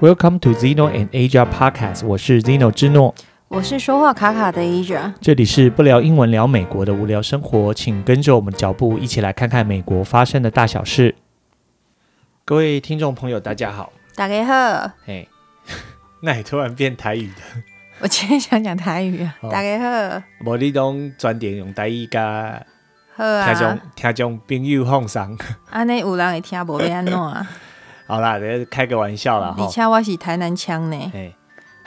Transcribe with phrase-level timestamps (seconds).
[0.00, 3.14] Welcome to Zeno and Asia Podcast，我是 Zeno 之诺，
[3.48, 11.14] 我是说话卡卡的 Asia，这里是不聊英文聊美国的无聊生活，请跟着我们脚步一起来看看美国发生的大小事。
[12.46, 15.28] 各位听众朋友，大家好，大家好，嘿，
[16.24, 17.42] 那你突然变台语的？
[18.00, 22.64] 我今天想讲台语啊，哦、大家好，无你拢专点用台语甲
[23.14, 25.36] 好啊，听众听众朋友放松，
[25.68, 27.46] 安尼有人会听无要安怎啊？
[28.10, 29.54] 好啦，开个玩笑啦。
[29.56, 31.32] 而且我是台南腔呢，哎、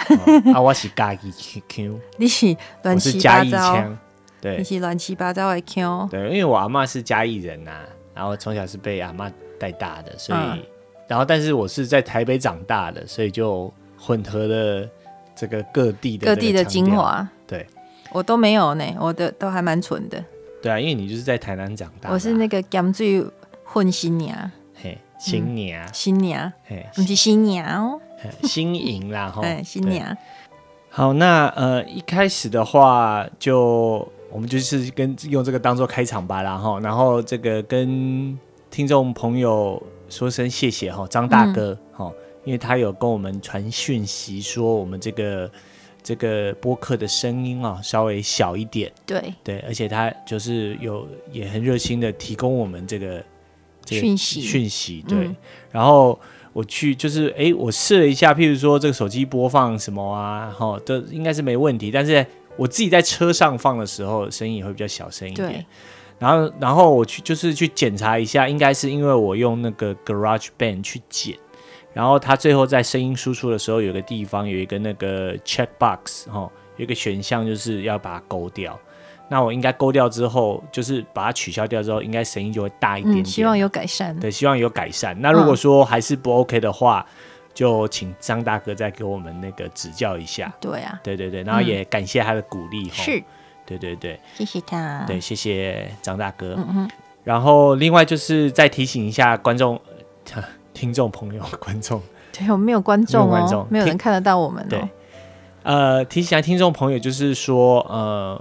[0.07, 3.83] 哦，啊，我是嘉义腔， 你是乱七八糟，
[4.39, 7.83] 对，你是乱七八糟的腔，对，因为我阿妈是嘉义人呐、啊，
[8.15, 10.63] 然后从小是被阿妈带大的，所以，嗯、
[11.09, 14.87] 然后但是我是在台北长大的，所以就混合了
[15.35, 17.67] 这个各地的各地的精华，对，
[18.13, 20.23] 我都没有呢，我的都还蛮纯的，
[20.61, 23.21] 对啊，因为你就是在台南长大、啊，我是那个咸水
[23.65, 24.49] 混新娘。
[25.23, 27.99] 新娘，新娘，嘿，不是新娘哦，
[28.43, 30.17] 新颖啦， 哈，新娘。
[30.89, 38.37] 好，那呃，一开始的话，就我们就是跟用这个当做开场吧，然后，然后这个跟
[38.69, 45.49] 听众朋友说声谢谢哈，张大哥哈、嗯，因为他有跟我们传讯息说，我们这个
[46.03, 49.33] 这个播客的声音啊稍微小一点，对。
[49.41, 53.23] 对，而且他就是有也很热心的提供我们这个。
[53.85, 55.35] 讯息讯息对、嗯，
[55.71, 56.19] 然后
[56.53, 61.89] 我去就是哎，我试了一下，譬如说这个手机播放什么啊，哈，都应该是没问题。
[61.91, 62.25] 但是
[62.55, 65.65] 我自己在车上放的时候，声音也会比较小声一点。
[66.19, 71.35] 然后，然后我去就是去检查一下，应该是因为我用那个 Garage Band 去剪，
[71.91, 78.79] 然后它最后在声音输出的时候，有个地方有一个那个 Check Box 哈，有一个选项就是要把它勾掉。
[79.29, 83.23] 那我应该勾掉之后，就是把它取消掉之后，应该声音就会大一点点。
[83.23, 84.15] 嗯，希望有改善。
[84.19, 85.19] 对，希望有改善。
[85.21, 87.13] 那如果说还是不 OK 的话，嗯、
[87.53, 90.53] 就请张大哥再给我们那个指教一下。
[90.59, 92.89] 对啊，对对对，然后也感谢他的鼓励。
[92.89, 93.23] 是、嗯，
[93.65, 95.03] 对对对，谢谢他。
[95.07, 96.53] 对，谢谢张大哥。
[96.57, 96.89] 嗯嗯。
[97.23, 99.79] 然后另外就是再提醒一下观众、
[100.73, 101.99] 听众朋友、观众。
[102.31, 104.67] 对，我们没有观众哦，没有，没有人看得到我们哦。
[104.69, 104.89] 对。
[105.63, 108.39] 呃，提醒下听众朋友，就是说，呃，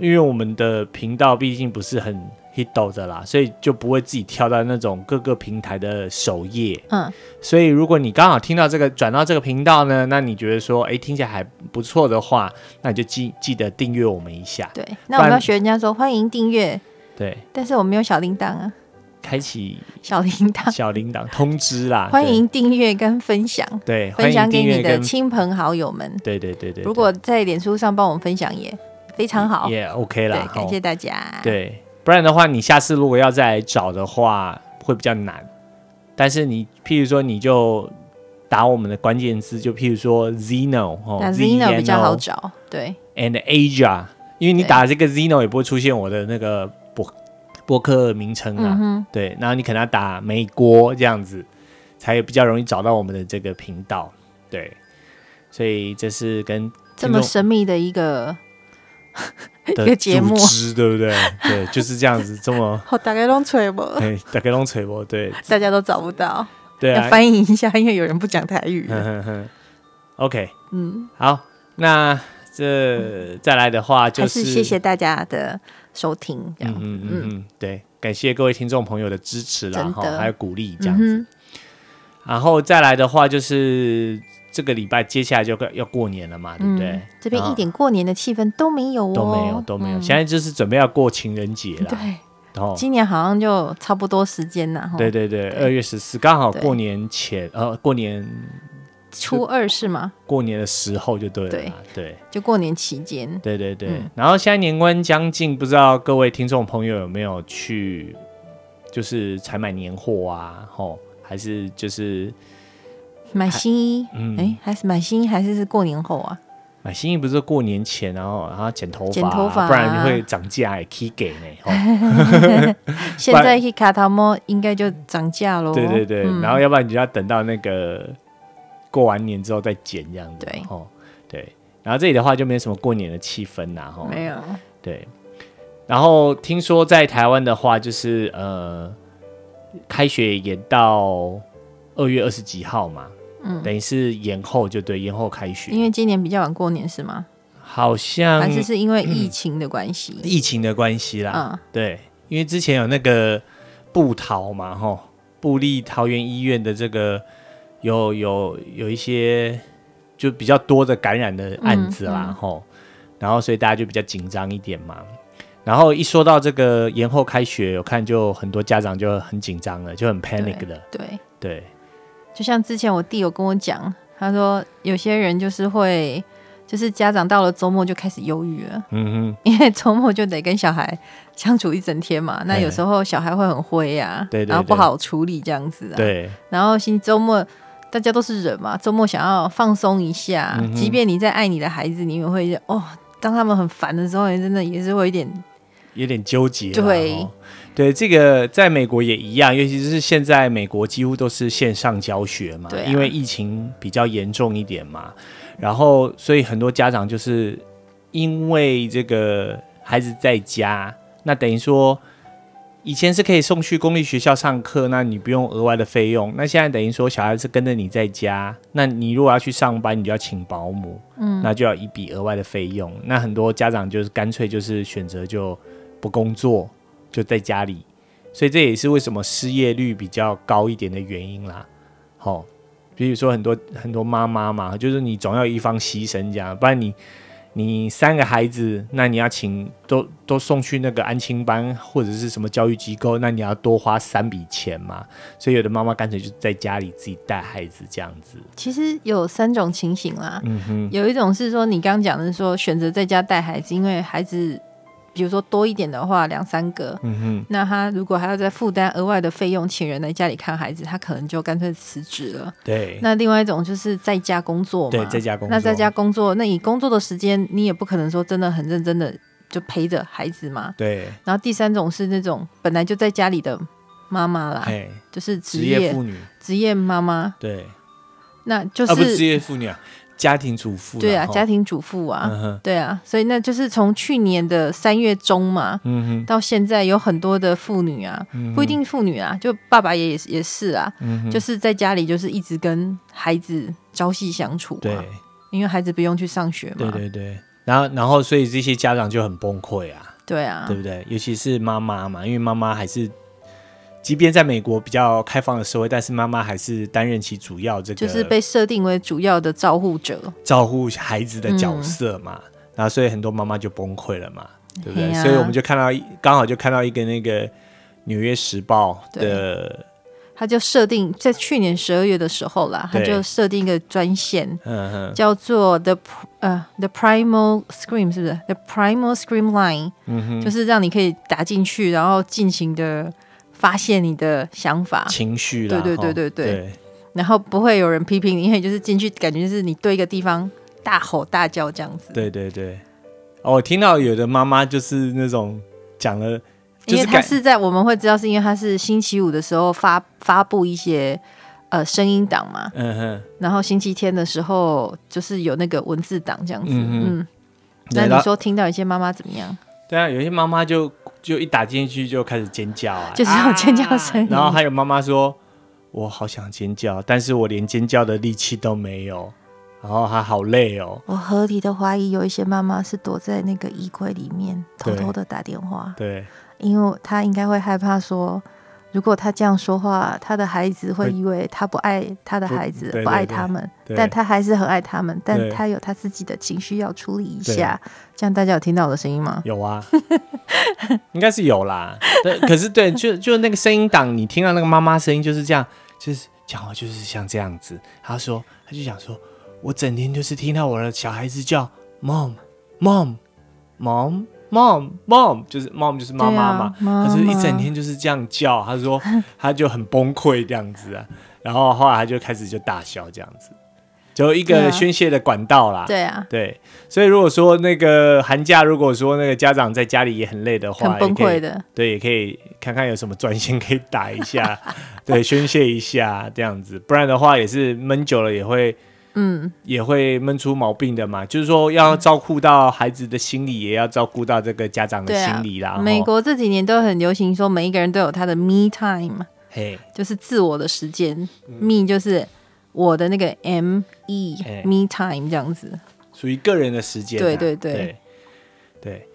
[0.00, 2.14] 因为我们的频道毕竟不是很
[2.54, 6.78] hit 的啦，所以就不会自己跳到那种各个平台的首页。
[6.90, 11.42] 嗯，所以如果你刚好听到这个转到这个频道呢，那你觉得说，哎，听起来还
[11.72, 12.52] 不错的话，
[12.82, 14.70] 那你就记记得订阅我们一下。
[14.74, 16.80] 对，那我们要学人家说欢迎订阅。
[17.16, 18.72] 对，但是我们没有小铃铛啊。
[19.20, 22.08] 开启小铃铛，小铃铛通知啦！
[22.10, 26.10] 欢迎订阅跟分享，对，分享给你的亲朋好友们。
[26.22, 28.72] 对对对对，对，如果在脸书上帮我们分享也
[29.16, 30.50] 非常好，也、OK 啦。
[30.54, 31.22] 感谢大家。
[31.42, 35.46] 对，不然的话，你下次如果要再来找的话，会比较难。
[36.16, 37.90] 但是你，譬如说，你就
[38.48, 42.50] 打我们的关键字，就譬如说 Zeno 哦，Zeno 比较好找。
[42.70, 44.04] 对，and Asia，
[44.38, 46.70] 因为你打这个 Zeno 也不会出现我的那个。
[47.68, 51.44] 播客名称啊、嗯，对，然后你可能要打美国这样子，
[51.98, 54.10] 才比较容易找到我们的这个频道，
[54.48, 54.74] 对，
[55.50, 58.34] 所以这是跟这么神秘的一个
[59.68, 60.34] 一个节目，
[60.74, 61.14] 对不对？
[61.42, 63.84] 对， 就是这样子，这么好大家拢吹不？
[64.00, 65.04] 对， 大家拢吹不？
[65.04, 66.46] 对，大家都找不到，
[66.80, 68.88] 对、啊，要翻译一下，因为有人不讲台语。
[68.88, 69.44] 呵呵呵
[70.16, 71.40] OK，嗯，好，
[71.76, 72.18] 那
[72.58, 75.60] 这再来的话就是，是谢谢大家的。
[75.94, 81.26] 收听这样，嗯嗯嗯嗯，对，感谢各位听众朋友的支持啦，哈，还有鼓励这样子、嗯。
[82.24, 84.20] 然后再来的话，就是
[84.52, 86.90] 这个礼拜接下来就要过年了嘛，对不对？
[86.90, 90.02] 嗯、这边一点过年的气氛都没有哦，都没有，都没有、嗯。
[90.02, 91.98] 现在就是准备要过情人节了，对。
[92.54, 98.24] 然后今年好像就差不多时间了，对对对，二月十四刚好过年前，呃，过年。
[99.10, 100.12] 初二是吗？
[100.26, 103.28] 过年的时候就对了，对，对就过年期间。
[103.42, 108.14] 对对对、嗯，然后现在年关将近，不知道各位听众朋友有没有去，
[108.92, 110.68] 就是采买年货啊？
[110.70, 112.32] 吼，还是就是
[113.32, 114.06] 买新衣？
[114.14, 116.38] 嗯，哎、欸，还是买新衣，还是是过年后啊？
[116.82, 122.74] 买新衣不是过年前，然后然后剪头发、啊，剪头发、啊，不然你会涨价，也可以给呢。
[123.18, 125.72] 现在去卡塔莫应该就涨价喽。
[125.74, 128.08] 对对对、嗯，然后要不然你就要等到那个。
[128.90, 130.86] 过完年之后再剪这样子，对，哦，
[131.28, 131.52] 对，
[131.82, 134.34] 然后这里的话就没有什么过年的气氛呐，哈，没有，
[134.80, 135.06] 对，
[135.86, 138.92] 然后听说在台湾的话，就是呃，
[139.86, 141.38] 开学延到
[141.96, 143.06] 二月二十几号嘛，
[143.42, 147.26] 嗯，等于是延后就对，延后开学，因为今年比较晚过年是吗？
[147.60, 153.40] 好像还是是因为疫情的关系，嗯，疫情的关系啦，嗯，对，因为之前有那个
[153.92, 154.98] 布桃嘛，吼，
[155.40, 157.22] 布利桃园医院的这个。
[157.80, 159.58] 有有有一些
[160.16, 164.96] 就比较多的感染的案子啦，吼、嗯嗯，然后所以大家就比较紧张一点嘛。
[165.64, 170.80] 然后一说到这个延后开学，我看就很多家长就很紧张了，就很 panic 的。
[170.90, 171.64] 对对，对，
[172.34, 176.24] 就像之前我弟有跟我讲，他说有些人就是会，
[176.66, 178.82] 就是家长到了周末就开始忧郁了。
[178.90, 180.98] 嗯哼， 因为周末就得跟小孩
[181.36, 185.96] 相处一整天嘛，那有时候小孩会很灰啊，对，然后不好处理这样子啊。
[185.96, 187.46] 对，然后新周末
[187.90, 192.82] 大家都是人嘛，周末想要放松一下，嗯，即便你在爱你的孩子，你也会哦，
[193.20, 195.28] 当他们很烦的时候，你真的也是会有点。
[195.94, 197.26] 有点纠结，对，
[197.74, 205.12] 对，这个在美国也一样，尤其是现在美国几乎都是线上教学嘛，对啊，因为疫情比较严重一点嘛，
[205.58, 207.58] 然后所以很多家长就是
[208.12, 210.94] 因为这个孩子在家，
[211.24, 211.98] 那等于说
[212.82, 225.58] 以前是可以送去公立学校上课，那你不用额外的费用，那现在等于说小孩子跟着你在家，那你如果要去上班，你就要请保姆，嗯，那就要一笔额外的费用，那很多家长就是干脆就是选择就。
[226.00, 226.70] 不工作
[227.10, 227.78] 就在家里，
[228.32, 231.66] 所以这也是为什么失业率比较高一点的原因啦。
[232.18, 232.44] 好，
[232.94, 236.94] 比如说很多很多妈妈嘛，就是你总要一方牺牲这样，不然你
[237.52, 245.04] 你三个孩子，那你要请都都送去那个安亲班或者是什么教育机构，那你要多花三笔钱嘛。
[245.38, 248.38] 所以有的妈妈干脆就在家里自己带孩子这样子。
[248.54, 254.60] 其实有三种情形啦，嗯哼，有一种是说你刚刚讲的说选择在家带孩子，因为孩子。
[255.12, 262.52] 比如说多一点的话，两三个，嗯哼，那他如果还要再负担额外的费用，请人来家里看孩子，他可能就干脆辞职了。
[262.62, 262.98] 对。
[263.02, 265.56] 那另外一种就是在家工作嘛，对，在家工作。
[265.56, 269.12] 那在家工作，那你工作的时间，你也不可能说真的很认真的
[269.48, 270.74] 就陪着孩子嘛。
[270.76, 271.08] 对。
[271.24, 273.58] 然后第三种是那种本来就在家里的
[274.08, 274.68] 妈妈啦，
[275.10, 277.34] 就是职业妇女、职业妈妈。
[277.38, 277.66] 对。
[278.44, 279.78] 那就是、啊、不是职业妇女啊。
[280.18, 294.98] 家庭主妇对啊，家庭主妇啊，嗯，对啊，所以那就是从去年的三月中嘛，嗯，到现在有很多的妇女啊，嗯，不一定妇女啊，就爸爸也也是啊，嗯，就是在家里就是一直跟孩子朝夕相处，对，
[295.52, 301.06] 因为孩子不用去上学嘛，对对对，然后然后所以这些家长就很崩溃啊，对啊，对不对？
[301.08, 303.08] 尤其是妈妈嘛，因为妈妈还是。
[304.00, 312.40] 即便在美国比较开放的社会，但是妈妈还是担任起主要这个，就是被设定为主要的照护者，照顾孩子的角色嘛。
[312.44, 314.46] 嗯、然后所以很多妈妈就崩溃了嘛，
[314.82, 315.10] 对不对？
[315.10, 315.90] 啊、所以我们就看到，
[316.22, 317.46] 刚好就看到一个那个
[318.04, 319.84] 《纽约时报》的，
[320.34, 325.98] 他就设定在去年十二月的时候啦，他就设定一个专线，嗯叫做 The
[326.38, 329.92] 呃 The Primal Scream，是不是 The Primal Scream Line？
[330.06, 333.12] 嗯哼，就是让你可以打进去，然后进行的。
[333.58, 336.72] 发泄你的想法、情绪，对对对对对，对，
[337.12, 340.48] 然后不会有人批评你，因为就是进去感觉就是你对一个地方
[340.84, 342.12] 大吼大叫这样子。
[342.14, 342.78] 对对对，
[343.42, 345.60] 哦，我听到有的妈妈就是那种
[345.98, 346.40] 讲了，
[346.86, 351.20] 因为他是在我们会知道是因为他是星期五的时候发发布一些
[351.70, 357.26] 呃声音档嘛，嗯哼，然后星期天的时候就是有那个文字档这样子，嗯，嗯，
[357.90, 359.58] 那你说听到一些妈妈怎么样？
[359.88, 360.92] 对啊，有些妈妈就。
[361.28, 364.28] 就一打进去就开始尖叫啊，就是有尖叫声音。
[364.30, 365.36] 然后还有妈妈说
[365.92, 369.30] ：“我好想尖叫，但是我连尖叫的力气都没有，
[369.82, 375.92] 然后还好累哦。”我合理的怀疑，有一些妈妈是躲在那个衣柜里面，偷偷的打电话。
[375.98, 376.24] 对，
[376.56, 378.42] 因为她应该会害怕说。
[378.98, 387.80] 如果他这样说话，他的孩子会以为他不爱他的孩子，不，爱他们，但他还是很爱他们，但他有他自己的情绪要处理一下。
[388.16, 389.40] 这样大家有听到我的声音吗？
[389.44, 389.80] 有啊，
[391.14, 391.96] 应该是有啦。
[392.24, 395.64] 对，可是对，就就那个声音档，你听到那个妈妈声音就是这样，
[396.00, 397.80] 就是讲话就是像这样子。
[398.02, 399.16] 他说，他就想说，
[399.62, 401.70] 我整天就是听到我的小孩子叫
[402.02, 402.32] mom
[402.80, 403.14] mom
[404.50, 404.90] mom。
[405.06, 406.74] mom 就是 mom 就是妈妈嘛，
[407.06, 409.00] 他就、啊、一整天就是这样叫，他说
[409.38, 411.04] 他就很崩溃这样子啊，
[411.42, 413.50] 然后后来他就开始就大笑这样子，
[414.14, 415.84] 就一个宣泄的管道啦。
[415.86, 424.58] 对啊，对，所以如果说那个寒假，如果说那个家长在家里也很累的话，很崩溃的，对，也可以看看有什么专线可以打一下，
[425.06, 428.76] 对，宣泄一下这样子，不然的话也是闷久了也会。
[429.20, 435.70] 嗯，也会闷出毛病的嘛，就是说要照顾到孩子的心理，也要照顾到这个家长的心理啦。
[435.70, 441.56] 啊、美国这几年都很流行说，每一个人都有他的 me time，嘿，就是自我的时间、嗯。
[441.60, 442.24] me 就是
[442.70, 445.76] 我的那个 m e me time 这样子，
[446.14, 447.20] 属于个人的时间、啊。
[447.20, 447.96] 对对对对，
[448.80, 449.08] 对。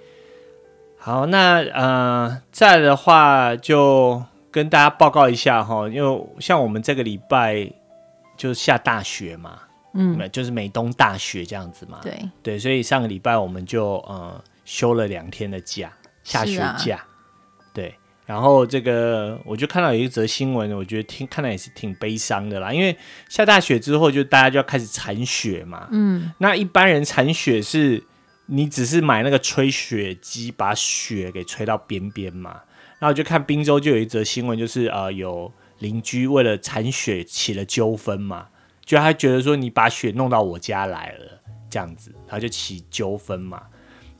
[0.97, 7.71] 好，那呃，再的话就跟大家报告一下哈，因为像我们这个礼拜。
[8.35, 9.59] 就下大雪嘛，
[9.93, 15.91] 嗯，就是美东大雪这样子嘛，对对，所以上个礼拜我们就呃休了两天的假，
[16.23, 17.07] 下雪假，啊、
[17.73, 17.95] 对。
[18.25, 22.97] 然后这个我就看到有一则新闻，我觉得听看来也是挺悲伤的啦，因为
[23.27, 25.89] 下大雪之后，就大家就要开始铲雪嘛。
[25.91, 28.01] 嗯，那一般人铲雪是，
[28.45, 32.61] 你只是买那个吹雪机，把雪给吹到边边嘛。
[32.97, 38.47] 然后就看滨州就有一则新闻，就是呃有邻居为了铲雪起了纠纷嘛，
[38.85, 43.63] 就他觉得说你把雪弄到我家来了这样子，他就起纠纷嘛，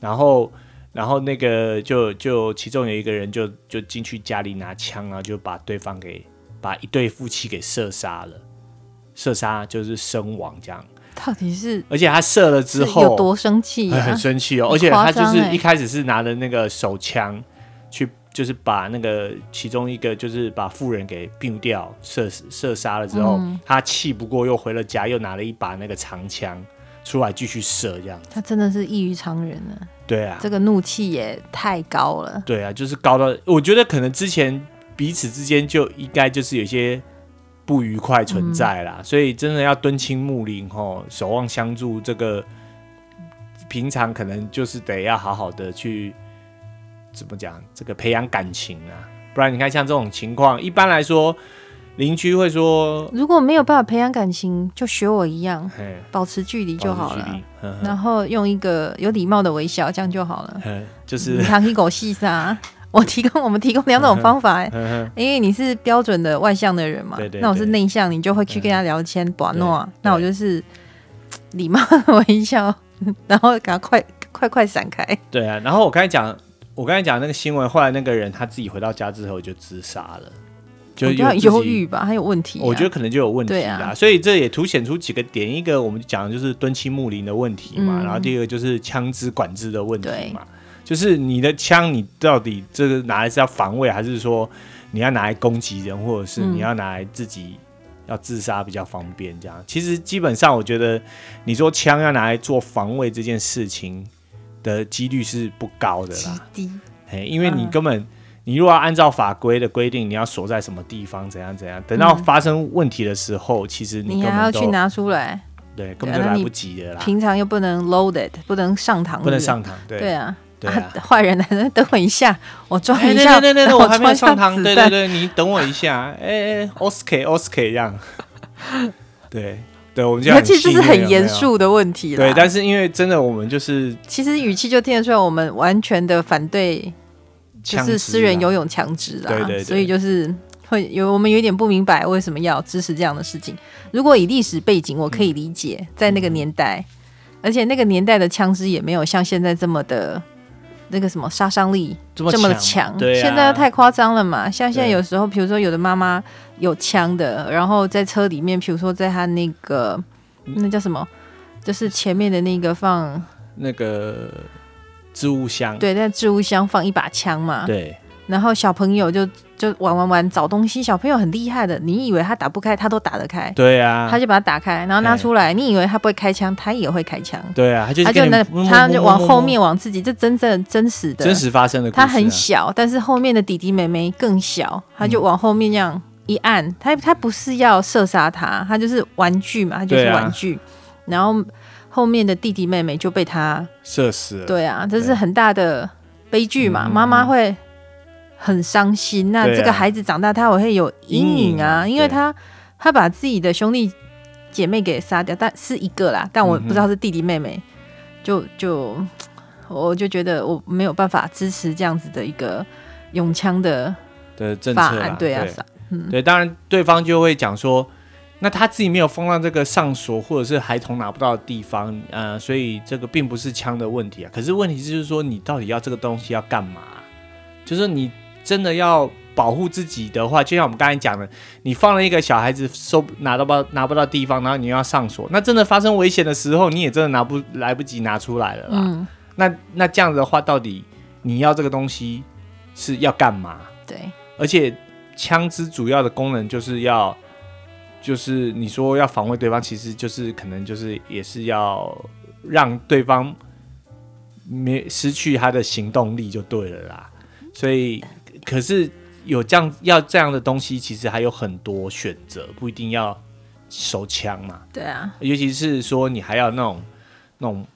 [0.00, 0.52] 然后。
[0.94, 6.24] 然后那个就就其中有一个人就就进去家里拿枪然后，就把对方给
[6.60, 8.40] 把一对夫妻给射杀了，
[9.12, 10.80] 射杀就是身亡这样。
[11.16, 11.84] 到底是？
[11.88, 14.00] 而且他射了之后有多生气啊？
[14.02, 17.42] 很生气哦，而且他就是一开始是拿着那个手枪
[17.90, 26.60] 去，就是把那个其中一个就是把富人给毙掉，射射杀了之后，嗯，他气不过又回了家，又拿了一把那个长枪
[27.04, 28.20] 出来继续射这样。
[28.28, 29.88] 他真的是异于常人了。
[30.04, 32.42] 对啊，这个怒气也太高了。
[32.44, 34.60] 对啊，就是高到我觉得可能之前
[34.96, 37.00] 彼此之间就应该就是有些
[37.64, 42.00] 不愉快存在啦，嗯、所以真的要敦亲睦邻吼，守望相助。
[42.00, 42.44] 这个
[43.68, 46.12] 平常可能就是得要好好的去
[47.14, 51.34] 怎么讲，这个培养感情啊，不然你看像这种情况，一般来说。
[51.96, 55.70] 邻居会说：“如果没有办法培养感情，就学我一样，
[56.10, 57.40] 保持距离就好了。
[57.84, 60.60] 然后用一个有礼貌的微笑，这样就好了。
[61.06, 62.58] 就是糖衣狗细沙，
[62.90, 64.64] 我提供我们提供两种方法。
[65.14, 69.88] 因为你是标准的外向的人嘛，那我是内向，你就会去跟他聊天，把诺。
[70.02, 70.60] 那我就是
[71.54, 72.74] 礼貌的微笑，
[73.28, 75.06] 然后给他快快快闪开。
[75.30, 76.36] 对啊，然后我刚才讲，
[76.74, 80.32] 我刚才讲那个新闻，后来那个人他自己回到家之后就自杀了。”
[80.96, 82.62] 就有忧郁吧，还有问题、啊。
[82.64, 85.52] 我觉得可能就有问题啦，啊、所以这也凸显出几个点。
[85.52, 90.42] 一个我们讲的就是敦亲睦邻的问题嘛，嗯、然后第二个就是枪支管制的问题嘛。
[90.84, 94.48] 就是你的枪，你到底这个拿来是要防卫，还是说
[94.92, 97.56] 你要拿来攻击人，或者是你要拿来自己
[98.06, 99.36] 要自杀比较方便？
[99.40, 101.02] 这样，嗯、其实基本上我觉得，
[101.44, 104.06] 你说枪要拿来做防卫这件事情
[104.64, 106.68] 的几率是不高的啦，低。
[107.08, 108.04] 哎，因为你根本。
[108.46, 115.40] 你如果要按照法规的规定，你要锁在什么地方，怎样怎样，等到发生问题的时候，嗯、其实你，你还要去拿出来，
[115.74, 117.00] 对，根本就来不及的啦。
[117.02, 127.98] 平常又不能 loaded，不能上堂，不能上堂，对，对啊，对啊，坏、啊、人来了， 等我一下，我装一下，对对对，我还没上堂，对对对，你等我一下，哎哎，OSK OSK 这样，
[129.30, 129.58] 对
[129.94, 136.92] 对，我们这样，其实是很严肃的问题了，对，但是因为真的我们就是，其实语气就听得出来，我们完全的反对。
[137.62, 140.30] 就是私人游泳枪支啦，对对对，所以就是
[140.68, 143.56] 会有我们有点不明白为什么要支持这样的事情。
[143.90, 146.84] 如果以历史背景，我可以理解，嗯、在那个年代，
[147.40, 150.22] 而且那个年代的枪支也没有像现在这么的
[150.88, 152.94] 那个什么杀伤力这么的强。
[152.98, 154.50] 对啊、现在太夸张了嘛。
[154.50, 156.22] 像现在有时候，比如说有的妈妈
[156.58, 160.02] 有枪的，然后在车里面，比如说在他那个
[160.44, 161.06] 那叫什么，
[161.62, 163.22] 就是前面的那个放
[163.56, 164.30] 那个。
[165.16, 167.64] 置物箱对，在置物箱放一把枪嘛。
[167.68, 167.96] 对，
[168.26, 169.24] 然后小朋友就
[169.56, 173.48] 就玩玩玩找东西，小朋友很厉害的，你以为他打不开，他都打得开。
[173.54, 177.40] 对啊，他就把它打开，然后拿出来，你以为他不会开枪，他也会开枪。
[177.54, 181.92] 对啊，他就他就那他就往后面往自己，这真正真实的真实发生的。
[181.92, 190.58] 他很小，但是后面的弟弟妹妹更小，他就往后面这样一按，他他不是要射杀他，他就是玩具嘛，他就是玩具，
[191.06, 191.44] 然后。
[191.96, 194.46] 后面的弟弟妹妹就被他射死了。
[194.46, 195.88] 对啊，这是很大的
[196.28, 197.54] 悲剧嘛，妈妈会
[198.36, 199.30] 很伤心。
[199.30, 202.34] 那这个孩子长大，他也会有阴影啊，因为他
[202.80, 203.92] 他把自己的兄弟
[204.50, 207.62] 姐妹给杀掉，但是一个啦，但我不知道是弟弟妹妹，
[208.24, 208.96] 就就
[209.68, 212.66] 我就觉得我没有办法支持这样子的一个
[213.12, 213.94] 永枪的
[214.36, 215.16] 的政策。
[215.16, 215.46] 对啊，
[215.94, 217.88] 嗯，对，当然对方就会讲说。
[218.40, 224.30] 那他自己没有放到这个上锁，或者是孩童拿不到的地方，呃，所以这个并不是枪的问题啊。
[224.34, 226.82] 可是问题就是说，你到底要这个东西要干嘛？
[227.64, 228.10] 就是你
[228.42, 231.26] 真的要保护自己的话，就像我们刚才讲的，
[231.62, 238.70] 你放了一个小孩子收拿到不拿不到地方，然后你又要上锁，那真的发生危险的时候，你也真的拿不来不及拿出来了啦。
[238.72, 239.06] 嗯。
[239.36, 240.84] 那那这样子的话，到底
[241.22, 242.22] 你要这个东西
[242.74, 243.60] 是要干嘛？
[243.86, 243.96] 对。
[244.36, 244.76] 而且
[245.16, 247.16] 枪支主要的功能就是要。
[248.02, 251.90] 就是你说要防卫对方，其实就是可能就是也是要
[252.46, 253.34] 让对方
[254.46, 257.10] 没失去他的行动力就对了啦。
[257.54, 258.04] 所以，
[258.44, 258.90] 可是
[259.24, 263.18] 有这样要这样的东西，其实还有很多选择，不一定要
[263.70, 264.60] 手枪嘛。
[264.70, 266.82] 对啊，尤其是说你还要那种
[267.38, 267.66] 那种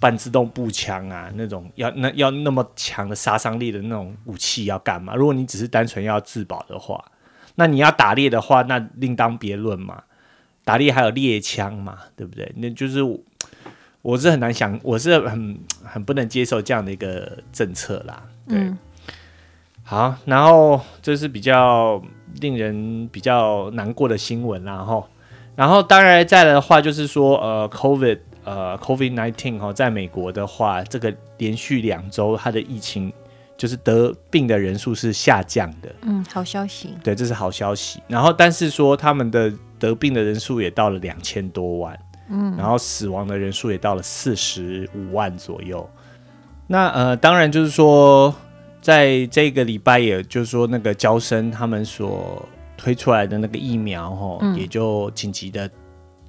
[0.00, 5.14] 半自动步枪啊，那种要那要那么强的杀伤力的那种武器要干嘛？
[5.14, 7.04] 如果你只是单纯要自保的话，
[7.56, 10.02] 那你要打猎的话，那另当别论嘛。
[10.64, 12.52] 打猎还有猎枪嘛，对不对？
[12.56, 13.00] 那就是
[14.02, 18.22] 我是很难想，我是很很不能接受这样的一个政策啦。
[18.48, 18.58] 对。
[18.58, 18.78] 嗯
[19.82, 22.02] 好，然后这是比较
[22.42, 25.02] 令人比较难过的新闻，啦，哈，
[25.56, 33.12] 然后当然再来的话就是说，呃，COVID，呃，COVID nineteen 哈，在美国的话，这个连续两周它的疫情
[33.56, 38.02] 就是得病的人数是下降的，嗯，好消息，对，这是好消息。
[38.08, 41.98] 然后，但是说他们的得病的人数也到了两千多万，
[42.30, 45.88] 嗯，然后死亡的人数也到了四十五万左右。
[46.66, 48.34] 那呃，当然就是说。
[48.80, 55.68] 在这个礼拜，也就是说，那个交生他们所推出来的那个疫苗，哈、嗯，也就紧急的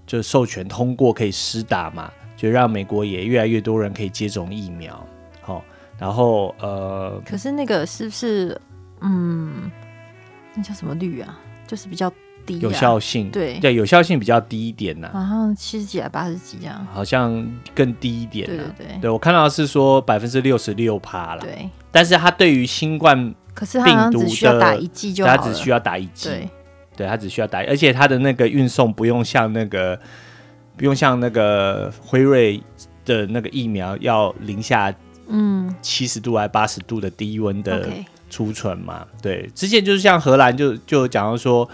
[0.10, 5.06] 就授权通过，可以施打嘛，就让美国也越来越多人可以接种疫苗，
[5.40, 5.64] 好，
[6.00, 8.60] 然后呃，可是那个是不是，
[9.02, 9.70] 嗯，
[10.56, 11.38] 那叫什么率啊？
[11.68, 12.12] 就是比较
[12.44, 12.58] 低。
[12.58, 18.48] 有效性对对，有效性比较低一点呐，好像七十几啊八十几这样，好像更低一点。
[18.48, 21.42] 对对对，对我看到的是说百分之六十六趴了。
[21.44, 26.32] 对，但是它对于新冠病毒的，它打一剂就好了，它只需要打一剂。
[27.00, 30.00] 对，对，它只需要打，而且它的那个运送不用像那个
[30.76, 32.62] 不用像那个辉瑞
[33.06, 34.94] 的那个疫苗要零下
[35.28, 37.88] 嗯七十度还八十度的低温的
[38.30, 39.06] 储存嘛。
[39.22, 41.70] 对，之前就是像荷兰就就讲到说。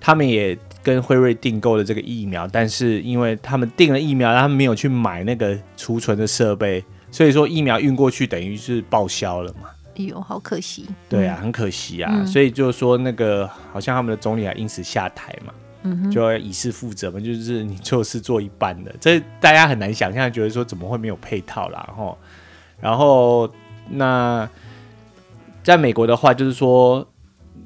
[0.00, 9.68] 他们也跟辉瑞订购了这个疫苗，但是因为他们订了疫苗，他们没有去买那个储存的设备，所以说疫苗运过去等于是报销了嘛。
[9.98, 10.86] 哎呦，好可惜。
[11.08, 12.10] 对啊，很可惜啊。
[12.14, 15.52] 嗯、所以就是说那个好像他们的总理还因此下台嘛，
[15.82, 22.18] 嗯，就要以示负责嘛，就是你做事做一半的，这大家很难想象，觉得说怎么会没有配套啦，然后，
[22.80, 23.52] 然后
[23.90, 24.48] 那
[25.62, 27.06] 在美国的话，就是说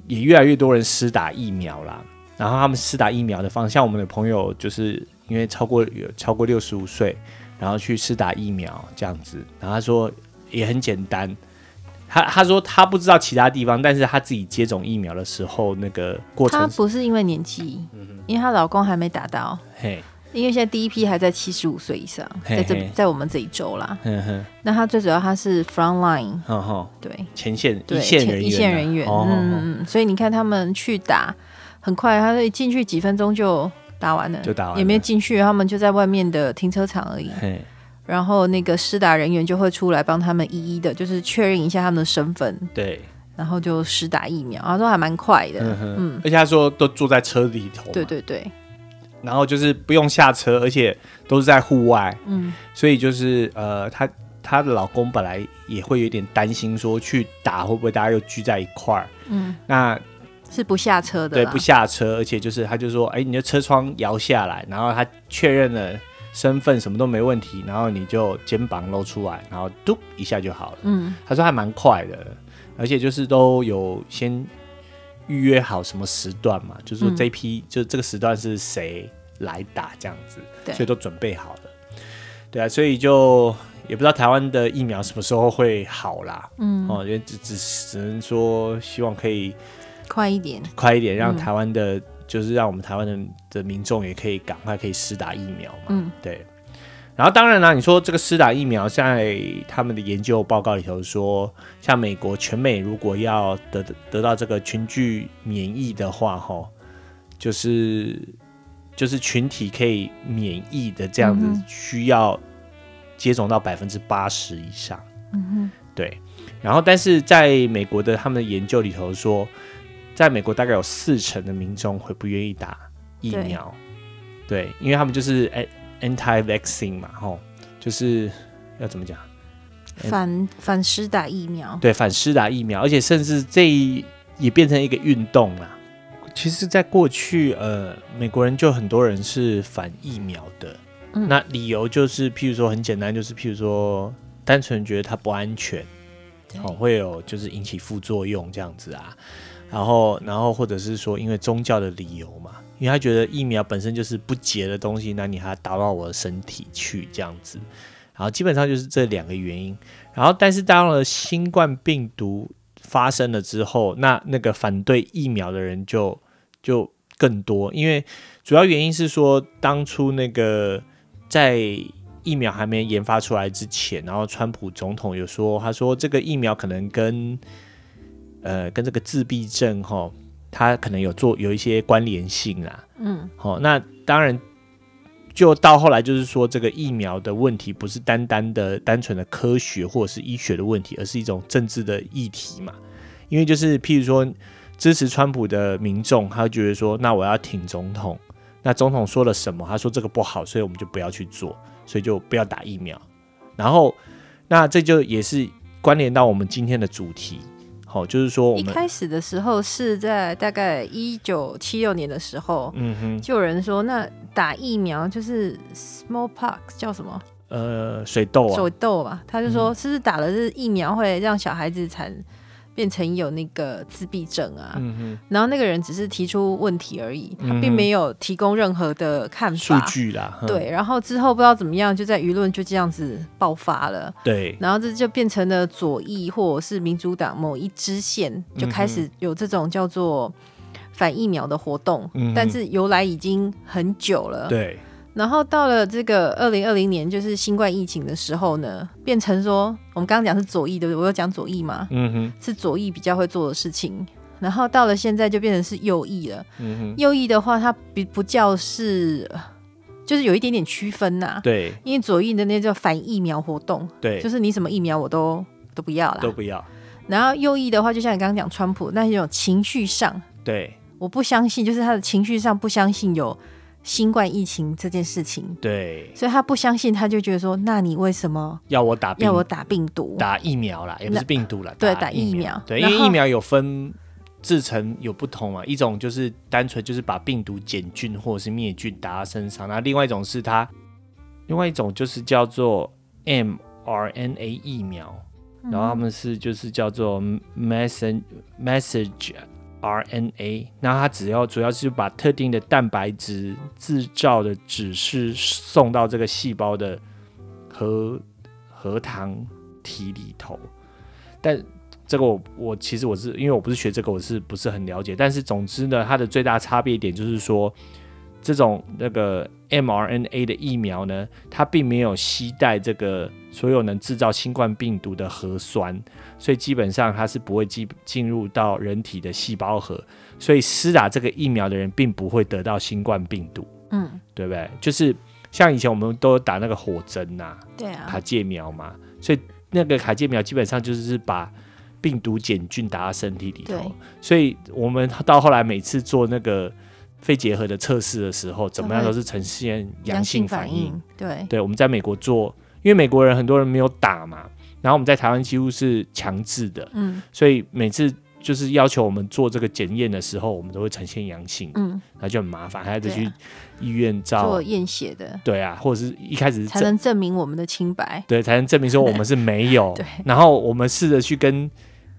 [0.08, 2.02] 也越来越多人施打疫苗啦。
[2.38, 7.16] 然后他们施打疫苗的方向，我们的朋友就是因为超过有超过六十五岁，
[7.56, 9.36] 然后去施打疫苗这样子。
[9.60, 10.10] 然后他说
[10.50, 11.36] 也很简单，
[12.12, 17.80] 他他说他不知道其他地方，但是他自己接种疫苗的时候那个过程，他不是因为年纪，
[18.26, 23.96] 因为她老公还没打到，嘿，因为现在第一批还在七十五岁以上，在这在我们这一周啦。
[24.62, 26.38] 那他最主要他是 front line，
[27.00, 31.34] 对，前线一线人员，一线人员，嗯嗯，所以你看他们去打。
[31.84, 37.28] 很快，他一进去几分钟就打完了，就打完了，也没进去，他们就在外面的停车场而已。
[38.04, 42.58] 然后那个施打人员就会出来帮他们一一的，就是确认一下他们的身份。
[42.74, 43.00] 对，
[43.36, 45.60] 然后就施打疫苗，他说还蛮快的。
[45.60, 47.90] 嗯哼，嗯，而且他说都坐在车里头。
[47.92, 48.44] 对对对。
[49.22, 50.96] 然后就是不用下车，而且
[51.28, 52.16] 都是在户外。
[52.26, 52.52] 嗯。
[52.74, 54.08] 所以就是呃，她
[54.42, 59.06] 她的老公本来也会有点担心，说去打会不会大家又聚在一块儿。
[59.28, 59.54] 嗯。
[59.66, 59.98] 那。
[60.50, 65.98] 是不下车的，对，不下车，而且就是他就说，哎，你的车窗摇下来，然后他确认了
[66.32, 70.78] 身份，什么都没问题，然后你就肩膀露出来，然后嘟一下就好了。
[70.82, 72.26] 嗯，他说还蛮快的，
[72.76, 74.44] 而且就是都有先
[75.26, 80.38] 预约好什么时段嘛，就是说这批、嗯、就这个时段是谁来打这样子，
[80.72, 81.60] 所以都准备好了。
[82.50, 83.54] 对啊，所以就
[83.88, 86.50] 也不知道台湾的疫苗什么时候会好啦。
[86.58, 89.54] 嗯，哦，也只只只能说希望可以。
[90.08, 93.18] 快一点，快一点，让台湾的，嗯、就是让我们台湾的
[93.50, 95.88] 的民众也可以赶快可以施打疫苗嘛。
[95.90, 96.46] 嗯，对。
[97.14, 106.70] 然后当然啦，你说这个施打疫苗，在他们的研究报告里头说，像美国全美如果要得得到这个群聚免疫的话，吼，
[107.38, 108.18] 就是
[108.96, 112.40] 就是群体可以免疫的这样子，需要
[113.18, 114.98] 接种到百分之八十以上。
[115.34, 116.16] 嗯哼，对。
[116.62, 119.46] 然后但是在美国的他们的研究里头说。
[120.14, 122.78] 在美国，大概有四成的民众会不愿意打
[123.20, 123.74] 疫苗，
[124.46, 125.50] 对，对，因为他们就是
[126.00, 127.38] anti-vaccine 嘛，吼，
[127.80, 128.30] 就是
[128.78, 129.18] 要怎么讲，
[129.96, 134.04] 反反施打疫苗，对，反施打疫苗，而且甚至这
[134.38, 135.70] 也变成一个运动啦。
[136.34, 140.74] 其实，在过去，呃，美国人就很多人是反疫苗的，
[141.12, 145.84] 嗯、那理由就是，譬如说很简单，就是譬如说单纯觉得它不安全，
[146.62, 149.14] 哦，会有就是引起副作用这样子啊。
[149.72, 157.58] 然后，然后或者是说，因为宗教的理由嘛，因为他觉得疫苗本身就是不洁的东西，那你还打到我的身体去这样子，
[158.14, 159.74] 然后基本上就是这两个原因。
[160.12, 162.50] 然后，但是当了新冠病毒
[162.82, 166.20] 发生了之后，那那个反对疫苗的人就
[166.62, 168.04] 就更多，因为
[168.44, 170.82] 主要原因是说，当初那个
[171.30, 171.56] 在
[172.24, 177.38] 疫苗还没研发出来之前，然后川普总统有说，他说这个疫苗可能跟
[178.42, 180.10] 呃跟这个自闭症哈，
[180.50, 182.84] 它可能有做有一些关联性啦。
[182.98, 184.38] 嗯，好，那当然
[185.32, 192.74] 就到后来就是说，这个疫苗的问题不是单单的单纯的科学或者是医学的问题，而是一种政治的议题嘛。
[193.28, 194.26] 因为就是譬如说。
[194.78, 198.18] 支持川普的民众，他会觉得说：“那我要挺总统。
[198.64, 199.64] 那总统说了什么？
[199.68, 203.00] 他说这个不好，所以我们就不要去做，所以就不要打疫苗。
[203.54, 203.94] 然后，
[204.48, 205.48] 那这就也是
[205.80, 207.38] 关联到我们今天的主题。
[207.92, 217.20] 好，就是说我们一开始的时候是在大概一九七六年的时候，嗯哼，就有人说那打疫苗就是 smallpox 叫什么？
[217.48, 219.22] 呃，水痘啊，水痘啊。
[219.26, 222.10] 他就说是不是打了这疫苗会让小孩子产
[222.74, 230.38] 变成有那个自闭症啊，嗯、然后那个人只是提出问题而已，他并没有提供任何的看法数据啦。
[230.46, 234.12] 对，然后之后不知道怎么样，就在舆论就这样子爆发了。
[234.24, 240.32] 对，然后这就变成了左翼或者是民主党某一支线就开始有这种叫做
[240.92, 244.48] 反疫苗的活动，嗯、但是由来已经很久了。
[244.48, 244.78] 对。
[245.14, 251.00] 然后到了这个二零二零年，就是新冠疫情的时候呢，变成说我们刚刚讲是左翼，对不对？
[251.00, 254.06] 我有讲左翼嘛，嗯哼，是左翼比较会做的事情。
[254.40, 259.30] 然后到了现在就变成是右翼了，嗯哼，右翼的话它比不叫是，
[260.06, 265.44] 就是有一点点区分呐、啊，对，因为左翼的那叫反疫苗活动，对，就是你什么疫苗我都
[265.74, 266.64] 都不要了，都不要。
[267.06, 273.36] 然后右翼的话，就像你刚刚讲川普，那种情绪上，对，我不相信，就是他的情绪上不相信有。
[273.82, 279.14] 新冠疫情这件事情，对，所以他不相信，他就觉得说，那你为什么要我打？
[279.18, 280.16] 要我打病毒？
[280.18, 282.62] 打疫苗啦，也不是病毒啦，对，打疫苗。
[282.64, 283.92] 对，因为疫苗有分
[284.40, 290.68] 制成有不同嘛，一种就是单纯就是把病毒减菌或者是灭菌打到身上，那另外一种是它，
[291.48, 292.92] 另外一种就是叫做
[293.24, 295.12] mRNA 疫苗，
[295.64, 297.20] 然后他们是就是叫做
[297.58, 298.22] message
[298.62, 299.34] message。
[299.82, 306.98] RNA，那它只要主要是把特定的蛋白质制造的指示送到这个细胞的
[307.68, 308.18] 核
[308.70, 309.36] 核糖
[309.82, 310.58] 体里头，
[311.40, 311.62] 但
[312.06, 315.16] 这个我我其实我是因为我不是学这个，我是不是很了解？
[315.16, 317.72] 但是总之呢，它的最大差别点就是说，
[318.40, 326.00] 这种那个 mRNA 的疫苗呢，它并没有携带这个所有能制造新冠病毒的核酸。
[326.38, 330.02] 所以基本上它是不会进进入到人体的细胞核，
[330.38, 334.68] 所以施打这个疫苗的人并不会得到新冠病毒，嗯，对不对？
[334.80, 335.14] 就是
[335.50, 339.38] 像以前我们都打那个火针呐、啊，对啊，卡介苗嘛，所以
[339.70, 341.50] 那个卡介苗基本上就是把
[342.00, 346.72] 病毒碱菌打到身体里头，所以我们到后来每次做那个
[347.22, 354.44] 肺结核的测试的时候，怎么样都是呈现阳性反应，对，对，我们在美国做，因为美国人很多人没有打嘛。
[354.80, 363.30] 然后我们在台湾几乎是强制的，嗯，所以每次就是要求我们做这个检验的时候，我们都会呈现阳性，嗯，那就很麻烦，还得去
[363.78, 371.70] 医院照做验血的，对啊，或者是一开始才能证明我们的清白，对，才能证明说我们是没有， 对，然后我们试着去跟。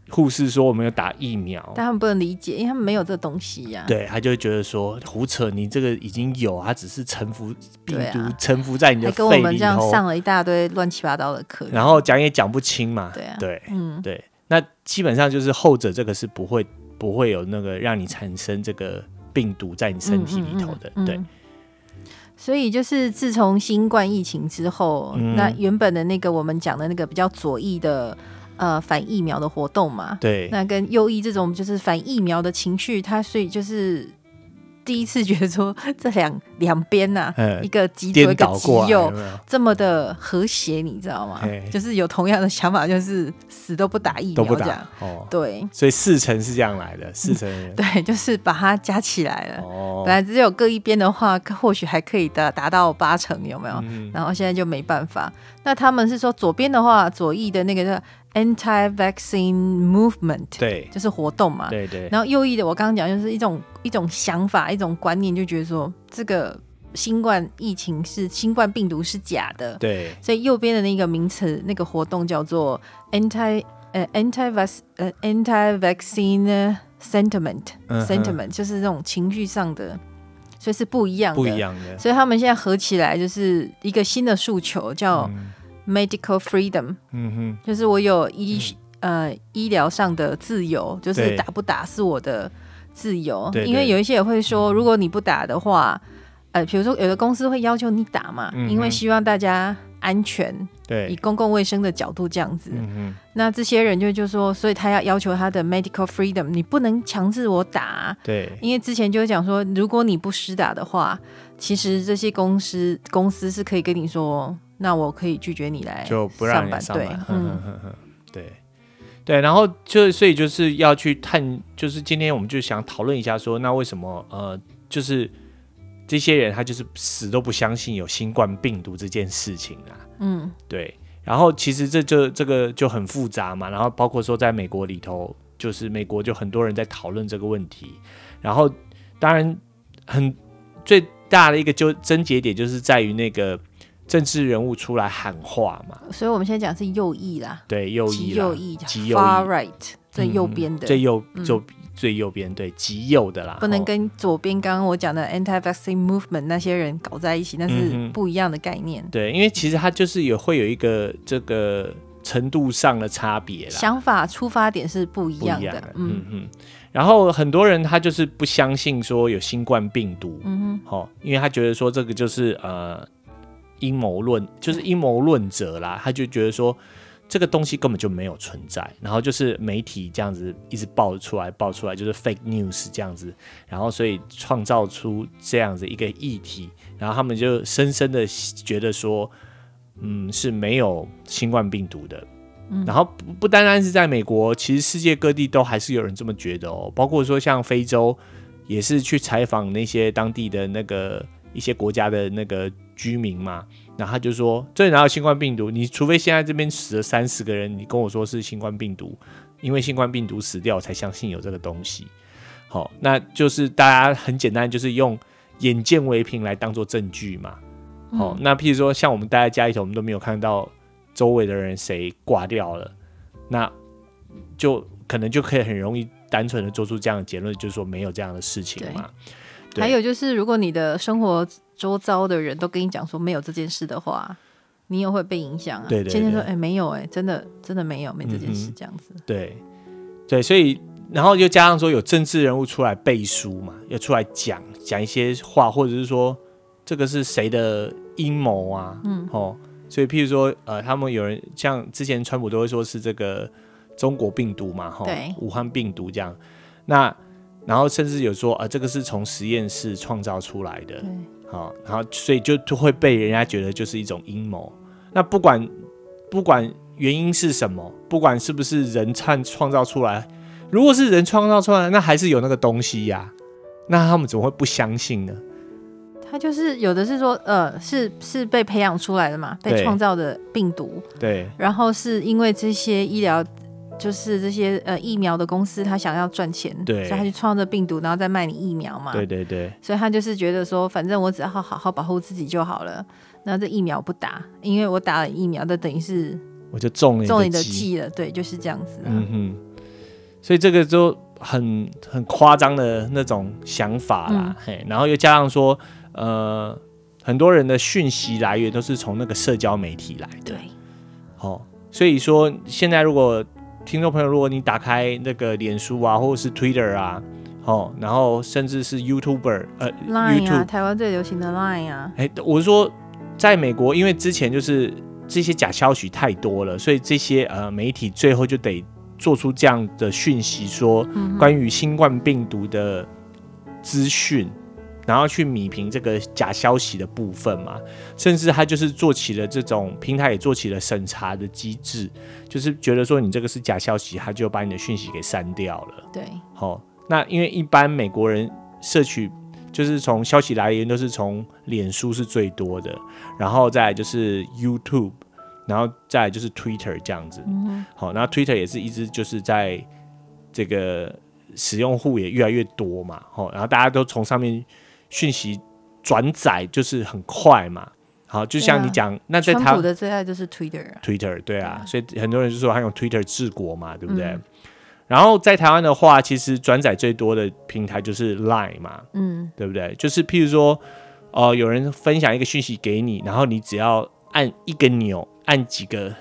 [0.10, 3.88] 护士说我们有打疫苗，但他们不能理解，因为他们没有这东西呀、啊。
[3.88, 7.54] 对，他就会觉得说胡扯，你这个已经有，他只是沉浮
[7.86, 9.30] 病毒沉浮在你的肺里头。
[9.30, 13.12] 跟我们这样上了一大堆乱七八糟的课，然后讲也讲不清嘛。
[13.14, 16.64] 对啊，对，嗯，对，那基本上就是后者这个是不会
[16.98, 20.90] 不会有那个让你产生这个病毒在你身体里头的。
[20.90, 21.20] 嗯嗯嗯嗯对，
[22.36, 28.16] 所以就是自从新冠疫情之后，嗯、那原本的那个我们讲的那个比较左翼的。
[28.64, 34.10] 呃，反疫苗的活动嘛，对，那跟右翼这种就是反疫苗的情绪，他所以就是
[34.86, 39.14] 第一次觉得说这两两边呐，一个极左一个极右，有有？
[39.46, 41.42] 这么的和谐，你知道吗？
[41.70, 49.62] 就是有同样的想法，就是死都不打疫苗这样，哦、对，所以四成是这样来的，四成、嗯、 对，就是把它加起来了。
[49.62, 53.76] 哦，本来只有各一边的话，或许还可以达达到八成，有没有？
[53.84, 55.30] 嗯、然后现在就没办法。
[55.64, 58.04] 那他们是说左边的话，左翼的那个叫。
[58.34, 59.54] Anti-vaccine
[59.92, 61.70] movement，对，就是活动嘛。
[61.70, 62.10] 对对。
[62.12, 66.60] 然后右翼的，我刚刚讲就是一种一种想法，一种观念，就觉得说这个
[66.96, 69.78] 新冠疫情是新冠病毒是假的。
[69.78, 70.12] 对。
[70.20, 80.00] 所以右边的那个名词，那个活动叫做 anti 呃 anti-vac 呃 anti-vaccine sentiment sentiment，就是这种情绪上的，
[80.64, 81.42] 所以是不一样的。
[81.42, 81.98] 不一样的。
[81.98, 85.30] 所以他们现在合起来就是一个新的诉求，叫。
[85.86, 88.58] Medical freedom，嗯哼，就是我有医、
[89.02, 92.50] 嗯、呃医疗上的自由，就是打不打是我的
[92.94, 96.02] 自由，因为有一些也会说，如果你不打的话，
[96.54, 100.56] 呃，比如说有的公司会要求你打嘛，嗯、因为希望大家安全，
[100.88, 102.72] 对，以公共卫生的角度这样子。
[102.74, 111.20] 嗯、那这些人就就说，所以他要要求他的 medical freedom，你不能强制我打，对，因为之前就讲说，如果你不施打的话，
[111.58, 117.94] 其实这些公司公司是可以跟你说，那我可以拒绝你来就不让你上班，对，嗯。
[118.32, 118.54] 对。
[119.26, 125.32] 对，然后就所以就是要去探，就是今天我们就想讨论一下说，说那为什么呃，就是
[126.14, 129.98] 这些人他就是死都不相信有新冠病毒这件事情啊。
[130.20, 130.94] 嗯，对。
[131.24, 133.68] 然后其实这就这个就很复杂嘛。
[133.68, 137.96] 然后包括说在美国里头，就是美国就很多人在讨论这个问题。
[138.42, 138.72] 然后
[139.18, 139.58] 当然
[140.06, 140.36] 很
[140.86, 143.60] 最大的一个就症结点就是在于那个。
[144.06, 151.66] 政治人物出来喊话嘛，所以我们现在讲是右翼啦，对右翼，极右翼，极右翼，far right 最右边的，最右就、嗯、最
[152.16, 159.04] 右边，对极右的啦，不能跟左边刚刚我讲的 anti-vaccine movement 那些人搞在一起，那是不一样的概念。
[159.04, 166.48] 嗯、对，因为其实它就是有会有一个这个程度上的差别啦，想法出发点是不一样的，样的嗯嗯。
[166.92, 173.08] 然后很多人他就是不相信说有新冠病毒，嗯哼，好，因为他觉得说这个就是呃。
[173.80, 176.78] 阴谋论就是阴谋论者啦，他就觉得说
[177.34, 183.34] 这个东西根本就没有存在，然后就是媒体这样子一直爆出来，爆出来就是 fake news 这样子，
[183.68, 189.28] 然后所以创造出这样子一个议题，然后他们就深深的觉得说，
[190.00, 192.24] 嗯，是没有新冠病毒的，
[192.70, 198.16] 嗯，然后不不单单是在美国，其实世界各地都还是有人这么觉得哦，包括说像非洲
[198.68, 202.72] 也是去采访那些当地的那个一些国家的那个。
[202.96, 203.66] 居民嘛，
[203.98, 205.70] 然后他就说：“这里哪有新冠病毒？
[205.72, 209.18] 你除非现在这边死了三十个人，你跟我说是新冠病毒，
[209.62, 212.08] 因为新冠病毒死掉，我才相信有这个东西。”
[212.68, 215.18] 好，那就是大家很简单，就是用
[215.60, 217.56] 眼见为凭来当做证据嘛。
[218.18, 220.68] 好，那譬如说像我们待在家里头，我们都没有看到
[221.14, 222.92] 周围的人谁挂掉了，
[223.48, 223.72] 那
[224.58, 229.08] 就可能就可以很容易单纯的做出这样的结论，就是说没有这样的事情嘛。
[229.76, 231.48] 还有就是，如果你的生活
[231.84, 234.34] 周遭的人都跟你讲说没有这件事的话，
[234.88, 235.86] 你也会被影响啊。
[235.90, 239.12] 对对对，天天说哎、欸、没有哎、欸，真的真的没有没这件事这样子。
[239.14, 239.58] 嗯、对
[240.26, 240.80] 对，所以
[241.12, 246.38] 然后又加上说有政治人物出来背书嘛，要出来讲讲一些话，或者是说
[246.86, 248.98] 这个是谁的阴谋啊？
[249.04, 249.58] 嗯哦，
[249.90, 253.52] 所以譬如说呃，他们有人像之前川普都会说是这个
[253.98, 256.34] 中国病毒嘛，哈，对，武汉病毒这样
[256.86, 257.14] 那。
[257.66, 261.02] 然后甚至有说，啊，这个是从实验室创造出来的，
[261.54, 264.74] 好、哦，然后所以就就会被人家觉得就是一种阴谋。
[265.14, 265.70] 那不管
[266.32, 270.28] 不管原因是什么，不管是不是人创创造出来，
[270.72, 273.34] 如果是人创造出来，那还是有那个东西呀、啊。
[273.88, 275.34] 那他们怎么会不相信呢？
[276.32, 283.46] 他就是有的是说，呃，是是被培养出来的嘛，被创造的病毒，对，然后是因为这些医疗。
[284.00, 289.14] 就是这些呃疫苗的公司，他想要赚钱，对，所以他去创造病毒，然后再卖你疫苗嘛。
[289.14, 289.72] 对对对。
[289.82, 293.06] 所以他就是觉得说，反正我只要好好保护自己就好了。
[293.46, 296.38] 那这疫苗不打，因为我打了疫苗，那等于是
[296.72, 298.10] 我就中了中你的计了。
[298.10, 299.00] 对，就是这样子。
[299.04, 299.56] 嗯哼。
[300.42, 305.78] 所以这个就很很夸张的那种想法啦，嗯、嘿，然后又加上说，
[306.12, 306.78] 呃，
[307.24, 310.54] 很多人的讯息来源都是从那个社交媒体来的。
[310.54, 310.58] 对。
[311.40, 313.44] 哦，所以说现在如果
[313.86, 317.22] 听众朋友，如果你打开那个脸书啊，或者是 Twitter 啊，
[317.66, 322.92] 哦，然后甚至是 YouTuber，呃，Line 啊，台湾最流行的 Line 啊，哎，我是说，
[323.38, 324.94] 在美国，因为之前就是
[325.28, 328.84] 这些假消息太多了，所以这些呃媒体最后就得
[329.18, 331.06] 做出这样的讯息，说
[331.38, 333.06] 关于新冠病毒的
[333.82, 334.50] 资讯。
[335.06, 337.78] 然后去米平这个假消息的部分嘛，
[338.16, 342.10] 甚至他就是做起了这种平台也做起了审查的机制，
[342.48, 346.04] 就是觉得说你这个是假消息，他就把你的讯息给删掉了。
[346.14, 348.50] 对，好、哦，那因为一般美国人
[348.82, 349.30] 摄取
[349.74, 352.98] 就是从消息来源都是从脸书是最多的，
[353.38, 355.12] 然后再来就是 YouTube，
[355.68, 357.44] 然后再来就是 Twitter 这样子。
[357.46, 359.86] 嗯，好，那 Twitter 也是一直就是在
[360.54, 361.14] 这个
[361.58, 364.64] 使用户也越来越多嘛，好，然后大家都从上面。
[365.14, 365.62] 讯息
[366.02, 367.88] 转载就是很快嘛，
[368.26, 374.26] 好，就像你讲、啊，那在他的最爱就是 Twitter，Twitter 对啊，所以很多人就说他用 Twitter 治国嘛，对不对？
[374.26, 374.42] 嗯、
[375.06, 379.94] 然后在台湾的话，其实转载最多的平台就是 Line 嘛，嗯，对不对？
[380.00, 380.80] 就是譬如说，
[381.32, 386.12] 呃，有人分享一个讯息给你，然后你只要按一个钮，按几个，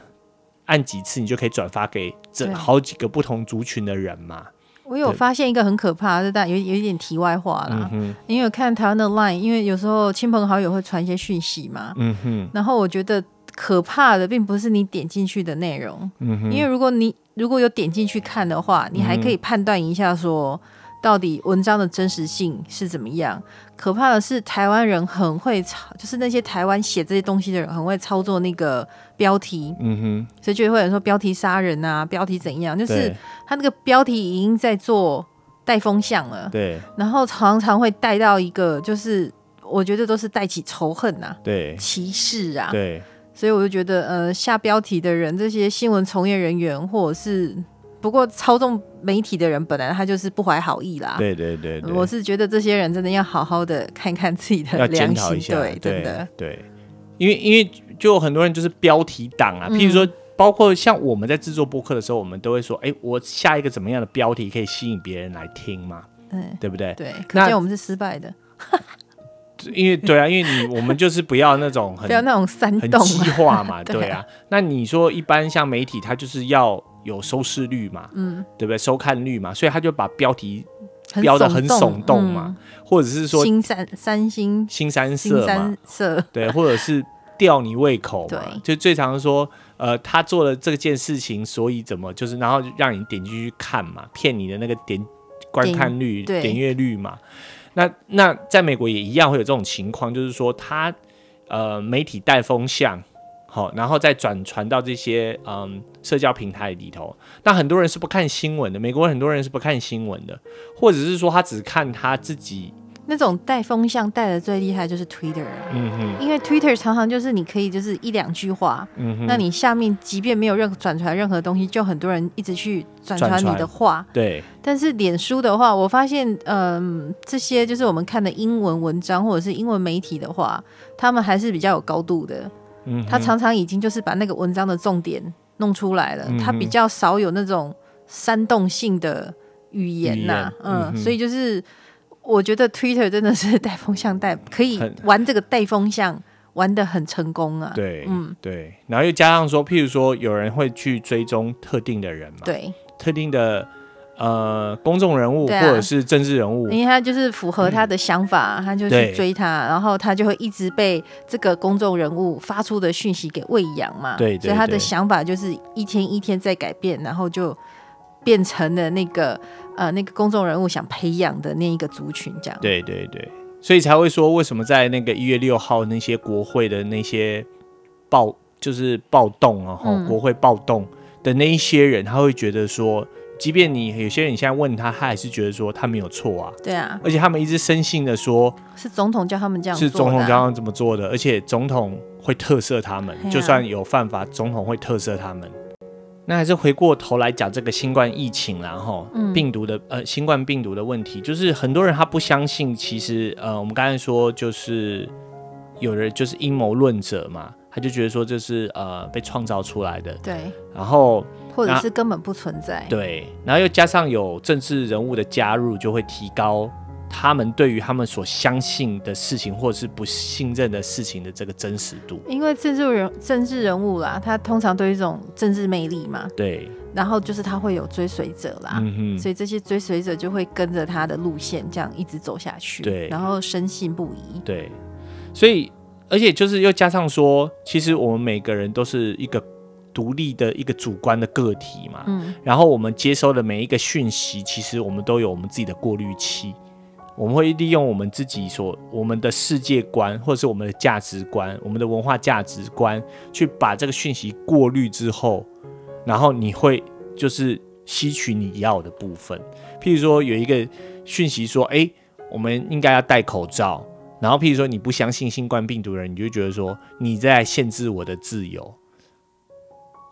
[0.67, 4.49] 按几次，你就可以转发给整好几个不同族群的人嘛。
[4.93, 7.89] 我有发现一个很可怕的，但有有一点题外话啦。
[7.95, 11.95] 嗯、因为我看台湾的 Line，因为有时候亲朋好友会传一些讯息嘛。
[11.97, 12.49] 嗯哼。
[12.53, 13.25] 然后我觉得
[13.55, 16.11] 可怕的并不是你点进去的内容。
[16.19, 16.53] 嗯。
[16.53, 20.61] 因为如果你如果有点进去看的话，你还可以判断一下说。
[21.03, 23.43] 到底文章的真实性是怎么样？
[23.77, 28.87] 可怕的是，台湾人很会操，就是那些台湾写这些东西的人很会操作那个
[29.17, 29.75] 标题。
[29.81, 32.79] 嗯哼，所以就会有人说标题杀人啊，标题怎样？
[32.79, 33.13] 就是
[33.45, 35.27] 他那个标题已经在做
[35.65, 36.49] 带风向了。
[36.53, 36.79] 对。
[36.97, 39.29] 然后常常会带到一个，就是
[39.69, 43.03] 我觉得都是带起仇恨呐、啊，对，歧视啊，对。
[43.35, 47.57] 所以我就觉得，呃，下标题的人，这些新闻从业人员或者是。
[48.03, 51.15] 不过操纵媒体的人本来他就是不怀好意啦。
[51.17, 56.59] 对对对，对，我是觉得这些人真的要好好的看看自己的良心，对，真的对。
[57.19, 66.03] 因为因为就有很多人就是标题党啊，譬如说，包括像我们在制作播客的时候，我们都会说，哎，我下一个怎么样的标题可以吸引别人来听嘛？
[66.31, 66.93] 嗯，对不对？
[66.95, 68.35] 对，可见我们是失败的。
[69.73, 74.25] 因为对啊，因为你我们就是不要那种很不要那种煽动、很激化嘛， 对啊。
[74.49, 76.83] 那你说一般像媒体，他就是要。
[77.05, 78.79] 有收视率嘛，嗯，对不对？
[78.79, 80.65] 收看率嘛，所以他就把标题
[81.21, 87.05] 标的很耸动嘛，嗯、或者是说新三三星新三色嘛，色对，或者是
[87.37, 95.05] 吊你胃口嘛，就最常说，呃，他做了这件事情，所以怎么就是，然后让你点进去看嘛，骗你的那个点
[95.51, 97.19] 观看率、点阅率嘛。
[97.75, 100.95] 那那在美国也一样会有这种情况，就是说他
[101.49, 103.03] 呃媒体带风向。
[103.55, 107.15] 好，然后再转传到这些嗯社交平台里头。
[107.45, 110.41] 那很多人是不看新闻的，美国很多人是不看新闻的，
[110.75, 112.73] 或者是说他只看他自己。
[113.05, 124.43] 那种带风向带的最厉害就是 Twitter，嗯哼，因为 Twitter 常常就是你可以就是一两句话，嗯哼，那你下面即便没有任何转传任何东西，就很多人一直去转传你的话，对。
[124.63, 130.63] 但是脸书的话，我发现嗯这些就是我们看的英文文章或者是英文媒体的话，
[130.97, 132.49] 他们还是比较有高度的。
[132.85, 135.23] 嗯，他常常已经就是把那个文章的重点
[135.59, 137.75] 弄出来了，嗯、他比较少有那种
[138.07, 139.33] 煽动性的
[139.71, 141.63] 语言呐、啊，嗯，嗯，所以就是
[142.23, 146.23] 我觉得 Twitter 真的是带风向带，可以 玩这个带风向
[146.55, 153.67] 玩得很成功啊，对，嗯，对，然后又加上说，譬如说有人会去追踪特定的人嘛，对，特定的。
[154.23, 164.17] 呃，公众人物或者是政治人物，因为他就是符合他的想法，嗯、他就去追他，然后他就会一直被这个公众人物发出的讯息给喂养嘛。
[164.17, 167.53] 对，对，对，所以他的想法就是一天一天在改变，然后就
[168.23, 169.37] 变成了那个
[169.77, 172.57] 呃那个公众人物想培养的那一个族群这样。
[172.63, 173.29] 对对对，
[173.61, 177.45] 所以才会说，为什么在那个一月六号那些国会的那些
[178.09, 180.87] 暴就是暴动啊，哈、嗯、国会暴动
[181.25, 183.05] 的那一些人，他会觉得说。
[183.39, 186.53] 即便你有些人，你现在问他，他还是觉得说他没有错啊。
[186.63, 195.51] 对啊，而且他们一直深信的说，是总统叫他们这样做的，是总统叫他们这么做的，而且总统会特赦他们，就算有犯法，总统会特赦他们。
[196.25, 205.09] 那还是回过头来讲这个新冠疫情，然后病毒的呃新冠病毒的问题，就是很多人他不相信，其实呃我们刚才说就是
[205.81, 211.25] 有人就是阴谋论者嘛，他就觉得说这是呃被创造出来的，对，然后。
[211.55, 212.83] 或者是根本不存在。
[212.89, 216.67] 对，然后又加上有政治人物的加入，就会提高
[217.11, 222.19] 他们对于他们所相信的事情，或者是不信任的事情的这个真实度。
[222.27, 226.27] 因为政治人政治人物啦，他通常都有一种政治魅力嘛。
[226.35, 226.71] 对。
[226.95, 229.19] 然后就是他会有追随者啦，嗯哼。
[229.19, 232.83] 所以这些追随者就会跟着他的路线这样一直走下去。
[232.83, 233.09] 对。
[233.09, 234.41] 然后深信不疑。
[234.41, 234.73] 对。
[235.35, 235.71] 所以，
[236.13, 239.43] 而且就是又加上说，其实我们每个人都是一个。
[239.95, 246.55] 独立的一个主观的个体嘛，嗯，然后我们接收的每一个讯息，其实我们都有我们自己的过滤器，
[247.15, 253.03] 我们会利用我们自己所我们的世界观，或者是我们的价值观，我们的文化价值观，
[253.35, 255.45] 去把这个讯息过滤之后，
[256.07, 256.83] 然后你会
[257.15, 259.39] 就是吸取你要的部分。
[259.79, 260.67] 譬如说有一个
[261.05, 261.87] 讯息说，哎，
[262.31, 263.87] 我们应该要戴口罩，
[264.23, 268.73] 然后譬如说你不相信新冠病毒的人，你就觉得说你在限制我的自由。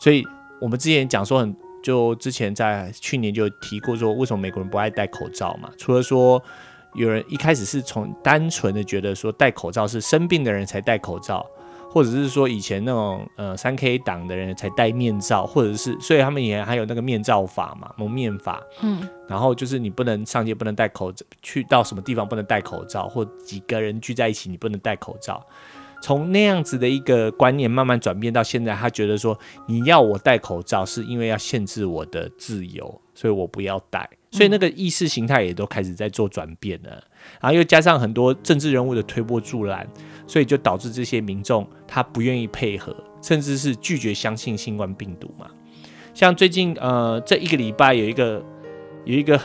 [0.01, 0.27] 所以，
[0.61, 5.71] 我们之前讲说很，就之前在去年就提过说，为什么美国人不爱戴口罩嘛？
[5.79, 6.43] 除了说
[6.95, 11.47] 有人一开始是从单纯的觉得说戴口罩是生病的人才戴口罩，
[11.91, 18.63] 或者是说以前那种呃三 K 党的人才戴面罩，或者是所以他们也还有那个面罩法嘛，蒙面法。
[18.81, 19.07] 嗯。
[19.29, 25.45] 然后就是你不能上街不能戴口罩，去到什么地方不能戴口罩，或几个人聚在一起你不能戴口罩。
[26.03, 34.09] 从那样子的一个观念慢慢转变到现在，他觉得说你要我戴口罩是因为要限制我的自由，所以我不要戴。
[34.31, 36.91] 所以那个意识形态也都开始在做转变了。
[37.41, 39.87] 然后又加上很多政治人物的推波助澜，
[40.31, 45.45] 所以就导致这些民众他不愿意配合，甚至是拒绝相信新冠病毒嘛。
[46.15, 48.41] 像最近呃这一个礼拜有一个
[49.05, 49.41] 有一个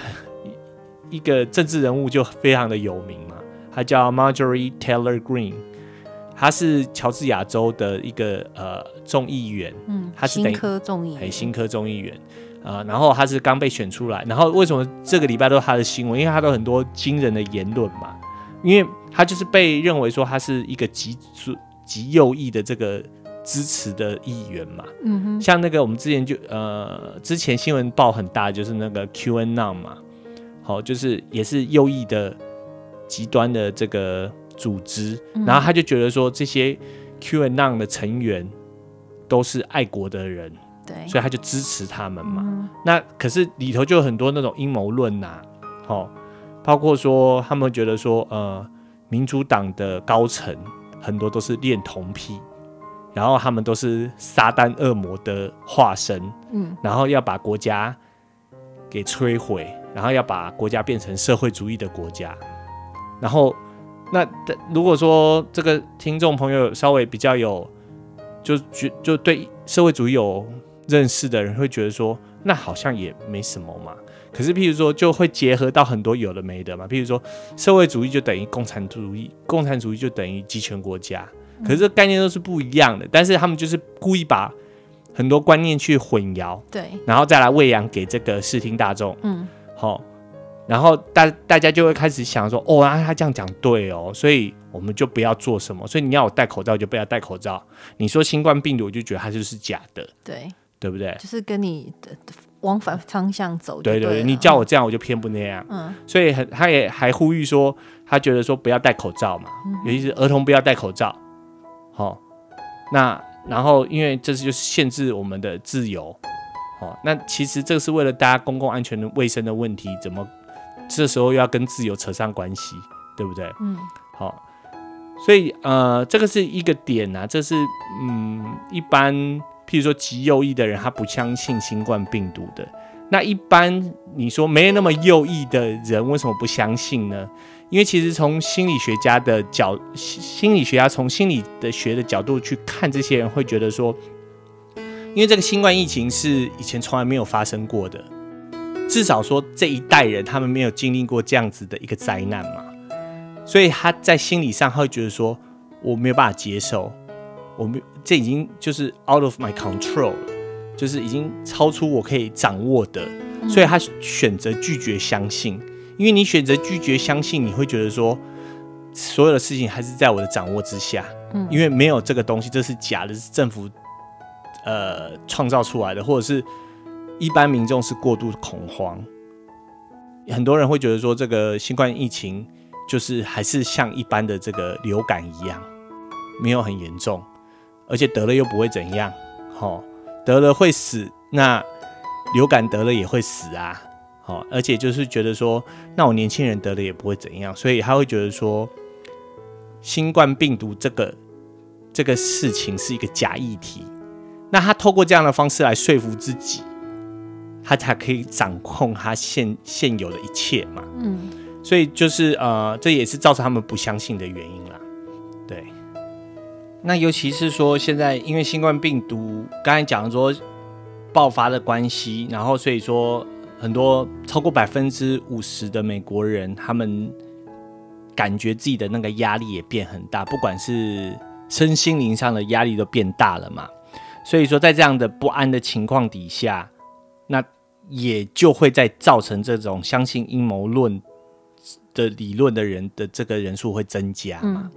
[1.10, 3.36] 一个政治人物就非常的有名嘛，
[3.74, 5.56] 他叫 Marjorie Taylor Greene，
[6.36, 12.14] 他是乔治亚州的一个呃众议员，嗯，他是新科众议员，新科众议员。
[12.64, 16.20] 啊、呃，然后他是刚被选出来，然后为什么这个礼拜都是他的新闻？
[16.20, 18.16] 因为他都很多惊人的言论嘛，
[18.64, 21.18] 因为他就是被认为说他是一个极
[21.86, 23.02] 极右翼的这个
[23.44, 24.84] 支持的议员嘛。
[25.04, 29.98] 嗯哼，像那个我们之前就呃之前新闻报很大，就是那个 QAnon 嘛，
[30.62, 32.36] 好，就是也是右翼的
[33.08, 36.78] 极端的这个组织，嗯、然后他就觉得说这些
[37.22, 38.46] QAnon 的成员
[39.30, 40.52] 都是爱国的人。
[40.86, 42.44] 对，所以他就支持他们嘛。
[42.46, 45.42] 嗯、那可是里头就有很多那种阴谋论呐，
[45.88, 46.08] 哦，
[46.64, 48.64] 包括说他们觉得说，呃，
[49.10, 50.56] 民主党的高层
[51.02, 52.40] 很多都是恋童癖，
[53.14, 57.96] 然后他们都是撒旦恶魔的化身，嗯，然后要把国家
[58.90, 62.36] 给摧毁，然后要把国家变成社会主义的国家。
[63.22, 63.56] 然后，
[64.12, 64.28] 那
[64.74, 67.70] 如果说这个听众朋友稍微比较有，
[68.44, 70.46] 就觉就对社会主义有。
[70.88, 73.96] 认识的人会觉得说，那好像也没什么嘛。
[74.36, 76.86] 可是，譬如说，就会结合到很多有的没的嘛。
[76.86, 77.22] 譬如说，
[77.56, 81.26] 社会主义就等于共产主义，共产主义就等于集权国家。
[81.64, 83.08] 可是，这概念都是不一样的。
[83.10, 84.52] 但是，他们就是故意把
[85.14, 89.16] 很多观念去混淆，对，然后再来喂养给这个视听大众。
[89.22, 90.02] 嗯，好，
[90.68, 95.88] 然后大大家就会开始想说，哦，啊，他这样讲对哦，所以我们就不要做什么。
[95.88, 97.66] 所以你要我戴口罩，就不要戴口罩。
[97.96, 100.06] 你说新冠病毒，我就觉得它就是假的。
[100.26, 100.50] 对。
[100.78, 101.16] 对不对？
[101.18, 102.12] 就是跟你的
[102.66, 104.00] 往反方向走对。
[104.00, 105.66] 对对对，你叫我这样，我就偏不那样。
[105.70, 111.16] 嗯，所以很，他也还呼吁说，他觉得说不要戴口罩嘛，嗯、尤其是儿童不要戴口罩。
[111.94, 112.18] 好、哦，
[112.92, 116.14] 那然后因为这是就是限制我们的自由。
[116.80, 120.28] 好、哦，那其实这个是为了大家公共安全的卫生的问题，怎么
[120.90, 122.76] 这时候又要跟自由扯上关系？
[123.16, 123.50] 对不对？
[123.62, 123.78] 嗯，
[124.18, 124.36] 好、哦，
[125.26, 127.56] 所以呃，这个是一个点啊，这是
[128.02, 129.42] 嗯一般。
[129.68, 132.68] 譬如说极右翼的人，他不相信新冠病毒的。
[133.10, 137.30] 那一般你说没那么右翼的人，为什么不相信呢？
[137.70, 143.96] 因为其实从心理学家的角，心理学家从心理的学的角度去看，这些人会觉得说，
[145.14, 148.04] 因为这个新冠疫情是以前从来没有发生过的，
[148.88, 152.64] 至少说这一代人他们没有经历过这样子的一个灾难嘛，
[153.46, 155.38] 所以他在心理上他会觉得说，
[155.84, 156.92] 我没有办法接受。
[157.58, 160.14] 我们这已经就是 out of my control，
[160.76, 163.08] 就是已经超出我可以掌握的，
[163.50, 165.60] 所以他选择拒绝相信。
[165.98, 168.18] 因为你选择拒绝相信，你会觉得说
[168.92, 173.70] 所有的事情还是在我的掌握之下，嗯因为没有这个东西，这是假的，是政府
[174.66, 176.44] 呃创造出来的，或者是
[177.18, 179.02] 一般民众是过度恐慌。
[180.28, 182.46] 很多人会觉得说，这个新冠疫情
[182.90, 185.62] 就是还是像一般的这个流感一样，
[186.42, 187.24] 没有很严重。
[187.88, 189.12] 而且得了又不会怎样，
[189.54, 189.84] 好，
[190.26, 191.64] 得了会死，那
[192.34, 193.82] 流感得了也会死啊，
[194.22, 195.64] 好，而且就是觉得说，
[195.96, 198.68] 那我年轻人得了也不会怎样，所以他会觉得说，
[199.82, 201.14] 新冠病毒这个
[201.94, 203.86] 这个事情是一个假议题，
[204.50, 206.64] 那他透过这样的方式来说服自己，
[207.64, 211.30] 他才可以掌控他现现有的一切嘛，嗯，
[211.64, 214.75] 所以就是呃，这也是造成他们不相信的原因啦，对。
[216.88, 220.32] 那尤其是说，现在因为新冠病毒刚才讲说
[221.12, 223.26] 爆发的关系，然后所以说
[223.58, 227.12] 很多超过百分之五十的美国人，他们
[228.16, 231.18] 感觉自己的那个压力也变很大，不管是
[231.50, 233.68] 身心灵上的压力都变大了嘛。
[234.24, 236.70] 所以说，在这样的不安的情况底下，
[237.26, 237.44] 那
[237.90, 241.02] 也就会在造成这种相信阴谋论
[241.96, 244.70] 的理论的人的这个人数会增加嘛。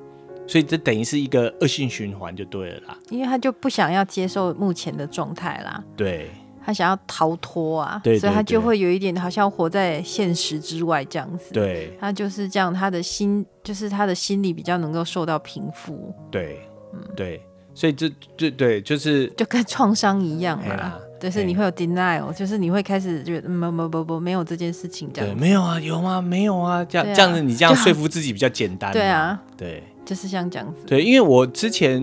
[0.49, 6.31] 所以这等于是一个恶性循环就对了啦，因为他就不想要接受目前的状态啦，对，
[6.65, 16.61] 他想要逃脱啊，对，所以他就会有一点好像活在现实之外这样子，对，他就是这样，他的心就是他的心理比较能够受到平复，对，
[16.95, 17.43] 嗯，对，
[17.75, 25.35] 所以这这对就是就跟创伤一样嘛，就是你会有 denial，就是你会开始觉得不不不不没有这件事情这样。
[25.35, 26.21] 对，没有啊，有吗？
[26.23, 28.93] 没有啊，这样、啊、这样子你这样说服自己比较简单。
[28.93, 30.87] 对啊，对，就是像这样子。
[30.87, 32.01] 对，因为我之前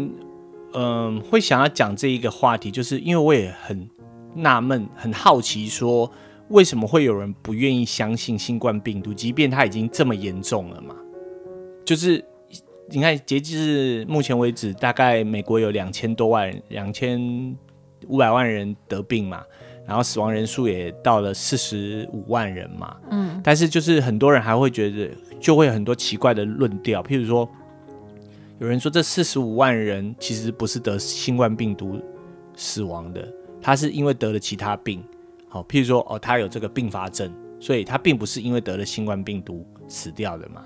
[0.73, 3.89] 嗯、呃、会想要讲这一个话题，就是因为我也很
[4.35, 6.11] 纳闷、很好奇，说
[6.49, 10.95] 为什么会有人不愿意相信新冠病毒，即便它已经这么严重了嘛？
[11.85, 12.23] 就是。
[12.87, 17.19] 你看，截至目前为止，大概美国有两千多万人，两千
[18.07, 19.43] 五百万人得病嘛，
[19.87, 22.95] 然后死亡人数也到了四十五万人嘛。
[23.11, 27.47] 嗯，但是就是很多人还会觉得，就会有很多奇怪的论调，譬如说，
[28.59, 32.01] 有人说这四十五万人其实不是得新冠病毒
[32.55, 33.27] 死亡的，
[33.61, 35.03] 他是因为得了其他病。
[35.49, 40.63] 好，譬如说，哦，他有这个并发症，所以他并不是因为得了新冠病毒死掉的嘛。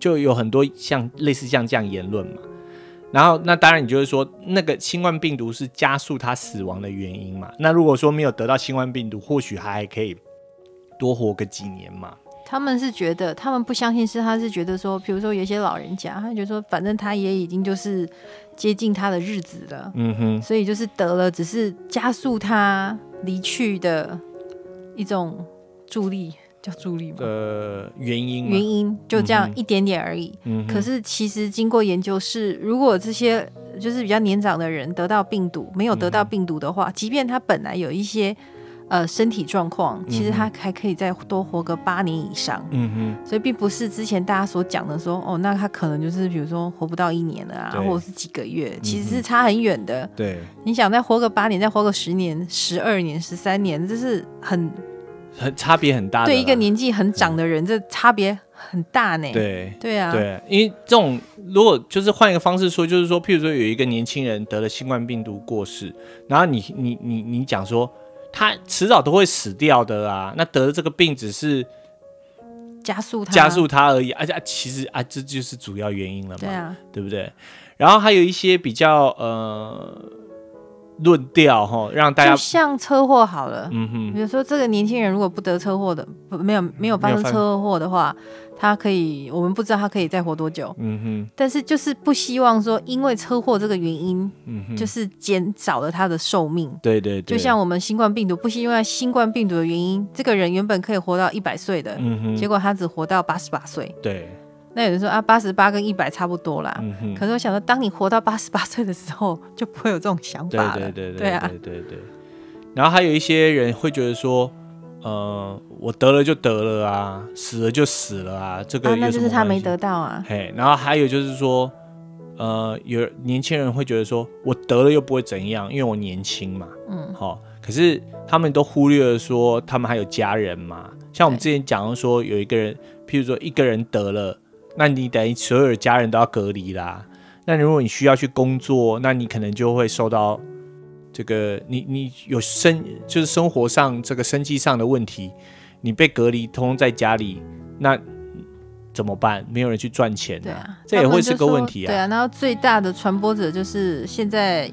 [0.00, 2.42] 就有很多像类似像这样言论嘛，
[3.12, 7.52] 然后那当然你就是说那个新冠病毒是加速他死亡的原因嘛？
[7.58, 10.16] 那如果说没有得到新冠病毒，或许他还可以
[10.98, 12.16] 多活个几年嘛？
[12.44, 18.08] 他们是觉得，他们不相信是他是觉得说，比如说有些老人家，他觉得说反正他也已经就是
[18.56, 24.18] 接近他的日子了，嗯哼，所以就是得了，只是加速他离去的
[24.96, 25.44] 一种
[25.86, 26.34] 助力。
[26.62, 27.18] 叫助力吗？
[27.20, 30.32] 呃，原因原因就这样一点点而已。
[30.44, 33.50] 嗯，可是其实经过研究是，如果这些
[33.80, 38.36] 就是比较年长的人得到病毒，没有得到病毒的话，嗯、即便他本来有一些
[38.86, 42.64] 呃身体状况，其实他还可以再多活个八年以上。
[42.70, 50.08] 嗯哼，所以并不是之前大家所讲的说，哦，那他可能就是比如说活不到一年了啊，或者是几个月，其实是差很远的。
[50.14, 54.70] 对，你想再活个八年，再活个十年、十二年、十三年，这是很。
[55.38, 59.32] 很差别很大，对一个年纪很长的人，这差别很大呢。
[59.32, 65.94] 对对啊，对，因为这种如果就是换一个方式说，就是说，譬如说有一个年轻人得了新冠病毒过世，
[66.28, 67.90] 然后你你你你讲说
[68.32, 71.66] 他迟早都会死掉的啊，那得了这个病只是
[72.84, 77.32] 加速他加速他而已，而且其实啊，这就是主要原因了嘛，对啊，对不对？
[77.76, 80.20] 然后还有一些比较呃。
[81.02, 87.22] 论调哈，让大家就像车祸好了，嗯哼，比如说这个年轻人如果不得车祸的，不没有没有发生。
[87.24, 88.14] 车祸的话，
[88.58, 104.28] 他可以，我们不知道他可以再活多久，嗯哼，但是就是不希望说因为车祸这个原因，嗯哼，就是减少了他的寿命，对对对，就像我们新冠病毒，不希望新冠病毒的原因，这个人原本可以活到一百岁的，嗯哼，结果他只活到八十八岁，对。
[104.74, 106.74] 那有人说啊，八十八跟一百差不多啦。
[106.80, 107.14] 嗯哼。
[107.14, 110.74] 可是我想说，当你活到八十八岁的时候，就不会有这种想法了。
[110.74, 111.18] 对对对对。
[111.18, 111.48] 对啊。
[111.48, 111.98] 对对对。
[112.74, 114.50] 然后还有一些人会觉得说，
[115.02, 118.88] 呃，我得了就得了啊，死了就死了啊，这个？
[118.88, 120.24] 啊，那就是他没得到啊。
[120.26, 121.70] 嘿，然后还有就是说，
[122.38, 126.66] 呃，有年轻人会觉得说我得了又不会怎样，因为我年轻嘛。
[126.88, 127.12] 嗯。
[127.12, 130.88] 好，可是他们都忽略了说，他们还有家人嘛。
[131.12, 132.74] 像我们之前讲到说，有一个人，
[133.06, 134.38] 譬如说一个人得了。
[134.76, 137.04] 那你等于所有的家人都要隔离啦。
[137.44, 140.40] 那如果你需要去工作，那你可能就会受到
[141.12, 145.30] 这个你你有生就是生活上这个生计上的问题，
[145.80, 147.42] 你被隔离，通通在家里，
[147.78, 147.98] 那
[148.94, 149.44] 怎么办？
[149.50, 151.88] 没有人去赚钱，对啊，这也会是个问题啊。
[151.88, 154.70] 对啊，然后最大的传播者就是现在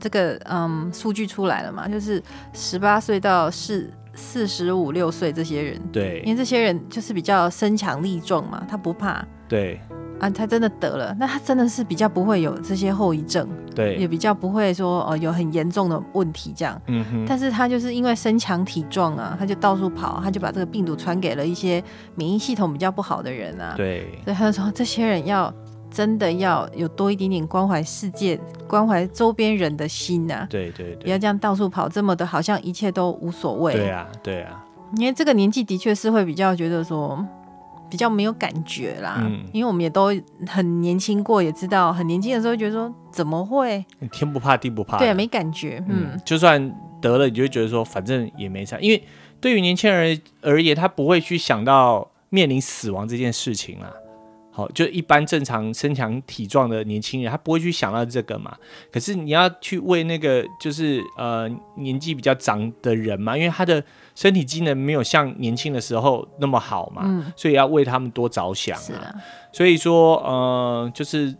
[0.00, 2.22] 这个嗯数据出来了嘛，就是
[2.52, 3.90] 十八岁到四。
[4.14, 9.80] 四十五六岁这些人，对，因为这些人就是比较身强力壮嘛，他不怕，对，
[10.20, 21.82] 啊，他真的得了，那他真的是比较不会有这些后遗症，对，也比较不会说哦、呃、有很严重的问题这样，嗯哼，但是他就是因为身强体壮啊，他就到处跑，他就把这个病毒传给了一些
[22.14, 25.52] 免疫系统比较不好的人啊，对，所以他就说这些人要。
[25.94, 28.36] 真的要有多一点点关怀世界、
[28.66, 30.46] 关怀周边人的心呐、啊。
[30.50, 33.74] 对对对，不要这样到处跑，这么的好像一切都无所谓。
[33.74, 34.64] 对啊，对啊。
[34.96, 37.24] 因为这个年纪的确是会比较觉得说
[37.88, 39.18] 比较没有感觉啦。
[39.20, 39.44] 嗯。
[39.52, 40.12] 因为我们也都
[40.48, 44.98] 很年轻过，也知道很年轻的时候觉得说怎么会天不怕地不怕。
[44.98, 45.80] 对啊，没感觉。
[45.88, 46.08] 嗯。
[46.12, 48.76] 嗯，就算得了，你就会觉得说反正也没啥。
[48.80, 49.00] 因为
[49.40, 53.92] 对于年轻人而言，他不会去想到面临死亡这件事情啦。
[54.56, 58.56] 好，就一般正常身强体壮的年轻人，他不会去想到这个嘛。
[58.92, 63.82] 可是你要去为那个就是呃年纪比较长的人嘛，因为他的
[64.14, 69.12] 身体机能没有像年轻的时候那么好嘛，嗯、所以要为他们多着想啊。
[69.52, 71.34] 所以说呃，就是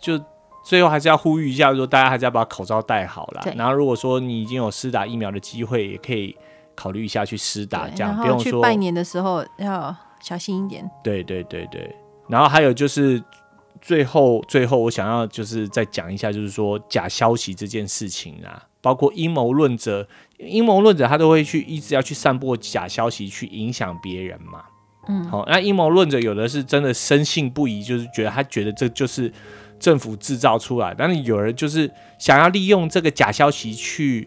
[0.00, 0.18] 就
[0.64, 3.42] 最后还是要呼吁一下，说大家还是要把口罩戴好了。
[3.56, 6.34] 然后如果说你已经有施打疫苗的机会，也可以
[6.74, 10.90] 考虑一下去施打，这样不用说去拜年的时候要小心一点。
[11.02, 11.94] 对对对对。
[12.28, 13.22] 然后还有就是，
[13.80, 20.08] 最后最后我想要就是再讲一下，就是说假消息这件事情啊，包括阴谋论者，
[20.38, 24.64] 阴谋论者他都会去一直要去散播假消息去影响别人嘛。
[25.06, 29.30] 嗯，好，那阴谋论者有的是真的深信不疑，就是觉得他觉得这就是
[29.78, 34.26] 政府制造出来，但是有人就是想要利用这个假消息去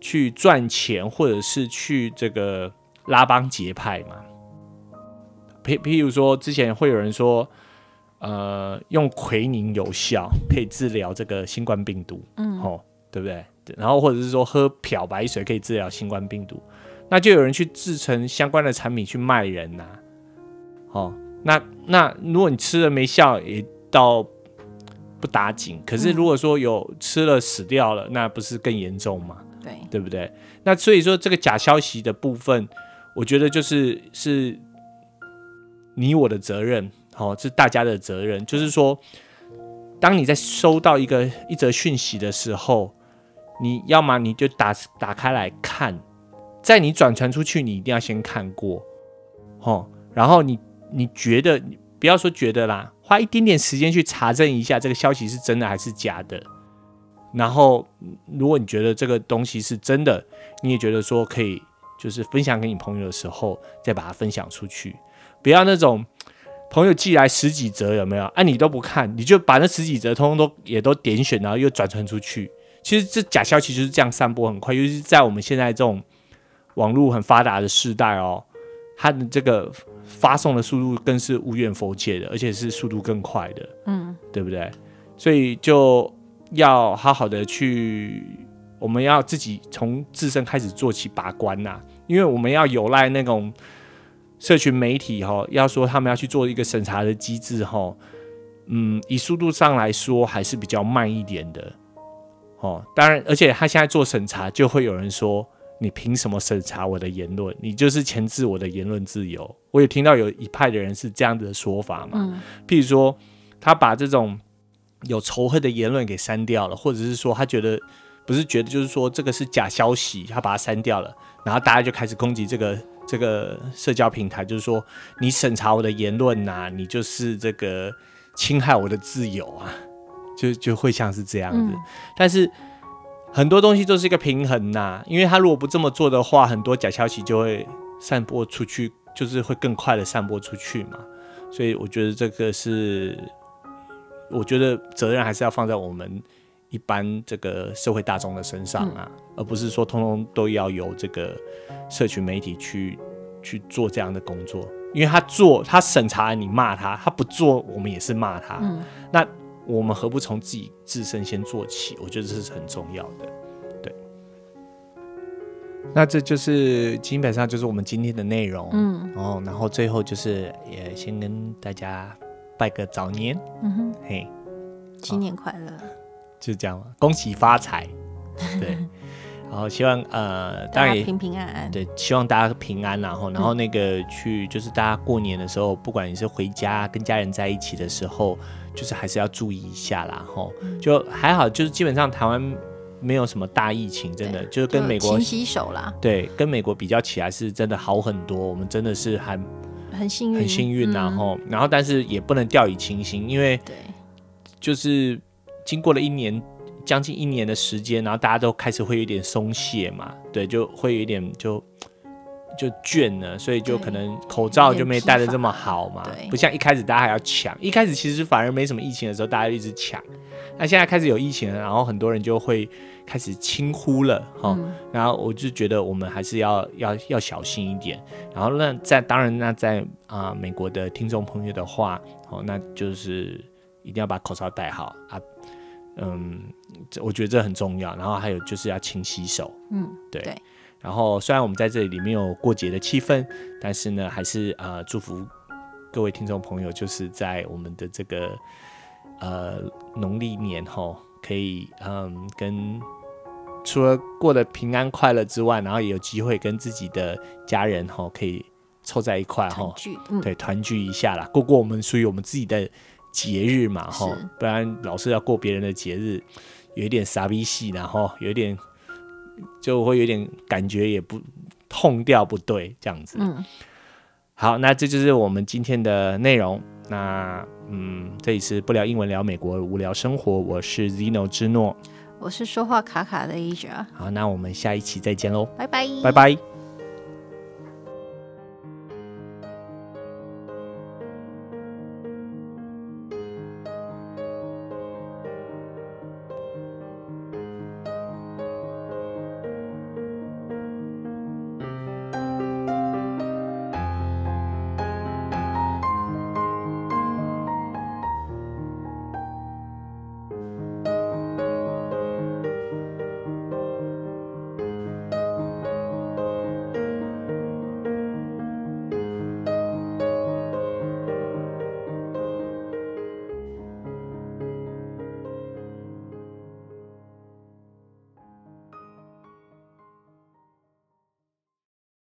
[0.00, 2.72] 去赚钱，或者是去这个
[3.06, 4.14] 拉帮结派嘛。
[5.66, 7.46] 譬譬如说，之前会有人说，
[8.20, 13.44] 呃，用奎宁有效，可以治疗这个新冠病毒，嗯，哦，对不对？
[13.76, 16.62] 然后或者是说喝漂白水可以治疗新冠病毒。
[17.08, 20.00] 那就有人去制成相关的产品去卖人呐、啊，
[20.92, 24.26] 哦，那那如果你吃了没效，也倒
[25.20, 25.82] 不打紧。
[25.84, 29.38] 可是如果说有吃了死掉了，那不是更严重吗？
[29.62, 30.32] 对，对不对？
[30.64, 32.68] 那所以说这个假消息的部分，
[33.14, 34.58] 我觉得就是是
[35.96, 38.46] 你我的责任，哦，是大家的责任。
[38.46, 38.96] 就是说，
[39.98, 42.94] 当你在收到一个一则讯息的时候，
[43.60, 45.98] 你要么你就打打开来看。
[46.62, 48.82] 在你转传出去，你一定要先看过，
[49.60, 50.58] 哦，然后你
[50.92, 51.62] 你觉得，
[52.00, 56.42] 不要说觉得啦，花一点点时间去查证一下这个消息是真的还是假的。
[57.32, 57.86] 然后，
[58.36, 60.24] 如果你觉得这个东西是真的，
[60.62, 61.62] 你也觉得说可以，
[62.00, 64.96] 就是分享给你朋友的时候，再把它分享出去。
[65.46, 66.04] 不要那种
[66.72, 68.24] 朋友寄来十几折有没有？
[68.24, 72.50] 啊，你都不看，你就把那十几折通通都也都点选，然后又转传出去。
[72.82, 76.02] 其实这假消息就是这样散播很快，尤其是在我们现在这种。
[76.74, 78.44] 网络很发达的时代哦，
[78.98, 79.72] 它的这个
[80.04, 84.70] 发送的速度更是无远佛界的，而且是速度更快的，嗯，对不对？
[85.16, 86.14] 所以就
[86.50, 88.22] 要好好的去，
[88.78, 93.50] 我们要自己从自身开始做起把关呐，因为我们要有赖那种
[94.38, 97.94] 社群媒体哈，要说他们要去做一个审查的机制哈，
[98.66, 101.72] 嗯，以速度上来说还是比较慢一点的，
[102.60, 105.46] 哦，当然，而且他现在做审查，就会有人说。
[105.78, 107.54] 你凭什么审查我的言论？
[107.60, 109.56] 你就是钳制我的言论自由。
[109.70, 112.12] 我也听到有一派的人是这样子的说法嘛。
[112.14, 112.40] 嗯。
[112.66, 113.14] 譬如说，
[113.60, 114.40] 他把这种
[115.02, 117.78] 有仇恨的言论给删掉了，或者是说他觉得
[118.26, 121.14] 不是觉得，就是说这个是假消息，他把它删掉了，
[121.44, 122.74] 然后大家就开始攻击这个
[123.06, 124.84] 这个社交平台，就是说
[125.20, 127.92] 你审查我的言论呐、啊，你就是这个
[128.34, 129.72] 侵害我的自由啊，
[130.36, 131.58] 就就会像是这样子。
[131.58, 131.76] 嗯、
[132.16, 132.50] 但是。
[133.32, 137.68] 很多东西都是一个平衡呐，因为他如果不这么做的话，很多假消息就会
[138.00, 140.96] 散播出去，就是会更快的散播出去嘛。
[141.50, 143.18] 所以我觉得这个是，
[144.30, 146.22] 我觉得责任还是要放在我们
[146.76, 151.34] 一般这个社会大众的身上啊，嗯、而不是说通通都要由这个
[151.88, 152.98] 社群媒体去
[153.42, 158.58] 去做这样的工作，因为他做他审查你骂他，他不做我们也是骂他。
[158.60, 159.26] 嗯、那。
[159.68, 161.98] 我们何不从自己自身先做起？
[162.00, 163.26] 我觉得这是很重要的。
[163.82, 163.92] 对，
[165.92, 168.68] 那这就是基本上就是我们今天的内容。
[168.70, 172.16] 嗯，哦，然后最后就是也先跟大家
[172.56, 173.36] 拜个早年。
[173.64, 174.28] 嗯哼，嘿，
[175.02, 175.72] 新年快乐！
[176.40, 177.86] 就这样，恭喜发财。
[178.60, 178.76] 对。
[179.48, 181.70] 然后希望呃，当然也平平安安。
[181.70, 188.36] 对，希望大家平安，然后然后那个去就是大家过年的时候，不管你是回家跟家人在一起的时候，
[188.74, 192.54] 就是还是要注意一下啦，吼，就还好，就是基本上台湾
[193.00, 195.94] 没有什么大疫情，真的就是跟美国勤洗手啦。
[196.00, 199.38] 对，跟美国比较起来是真的好很多，我们真的是还
[199.92, 203.76] 很幸运，很幸运，然后然后但是也不能掉以轻心，因为对，
[204.60, 205.18] 就是
[205.66, 206.42] 经过了一年。
[206.84, 211.60] 将近一年的时间，然后大家都开始会有点松懈嘛，对，就会有一点就
[212.56, 220.00] 就倦了，所以就可能口罩就没戴的这么好嘛，不像一开始大家还要抢，一开始其实反而没什么疫情的时候，大家一直抢，
[220.56, 222.70] 那现在开始有疫情了，然后很多人就会
[223.04, 228.00] 开始轻忽了哈，嗯、然后我就觉得我们还是要要要小心一点，
[228.32, 232.00] 然后那在当然那在啊、呃、美国的听众朋友的话，
[232.30, 233.44] 哦，那就是
[233.82, 235.20] 一定要把口罩戴好啊。
[235.96, 236.42] 嗯，
[236.90, 237.96] 这我觉得这很重要。
[237.96, 239.52] 然后还有就是要勤洗手。
[239.70, 240.22] 嗯，对。
[240.22, 240.36] 对，
[240.80, 243.26] 然后虽然我们在这里没有过节的气氛，
[243.60, 245.26] 但是呢，还是呃祝福
[245.92, 248.38] 各位听众朋友，就是在我们的这个
[249.20, 249.62] 呃
[249.96, 252.80] 农历年后，可以嗯跟
[253.64, 258.44] 除了过得平安快乐之外，然后也有机会跟自己的家人哈可以
[258.82, 259.74] 凑在一块哈，
[260.10, 262.68] 嗯、对，团聚一下啦，过过我们属于我们自己的。
[263.16, 264.06] 节日嘛，哈，
[264.38, 266.22] 不然老是要过别人的节日，
[266.74, 268.56] 有一点傻逼戏，然后有一点
[269.62, 271.18] 就会有点感觉也不
[271.66, 273.16] 痛掉不对这样子。
[273.18, 273.42] 嗯，
[274.34, 276.60] 好，那这就是我们今天的内容。
[276.90, 281.74] 那嗯，这里是不聊英文聊美国无聊生活，我是 Zeno 之诺，
[282.20, 283.86] 我是说话卡卡的 Asia。
[283.94, 286.55] 好，那我们下一期再见喽，拜拜，拜拜。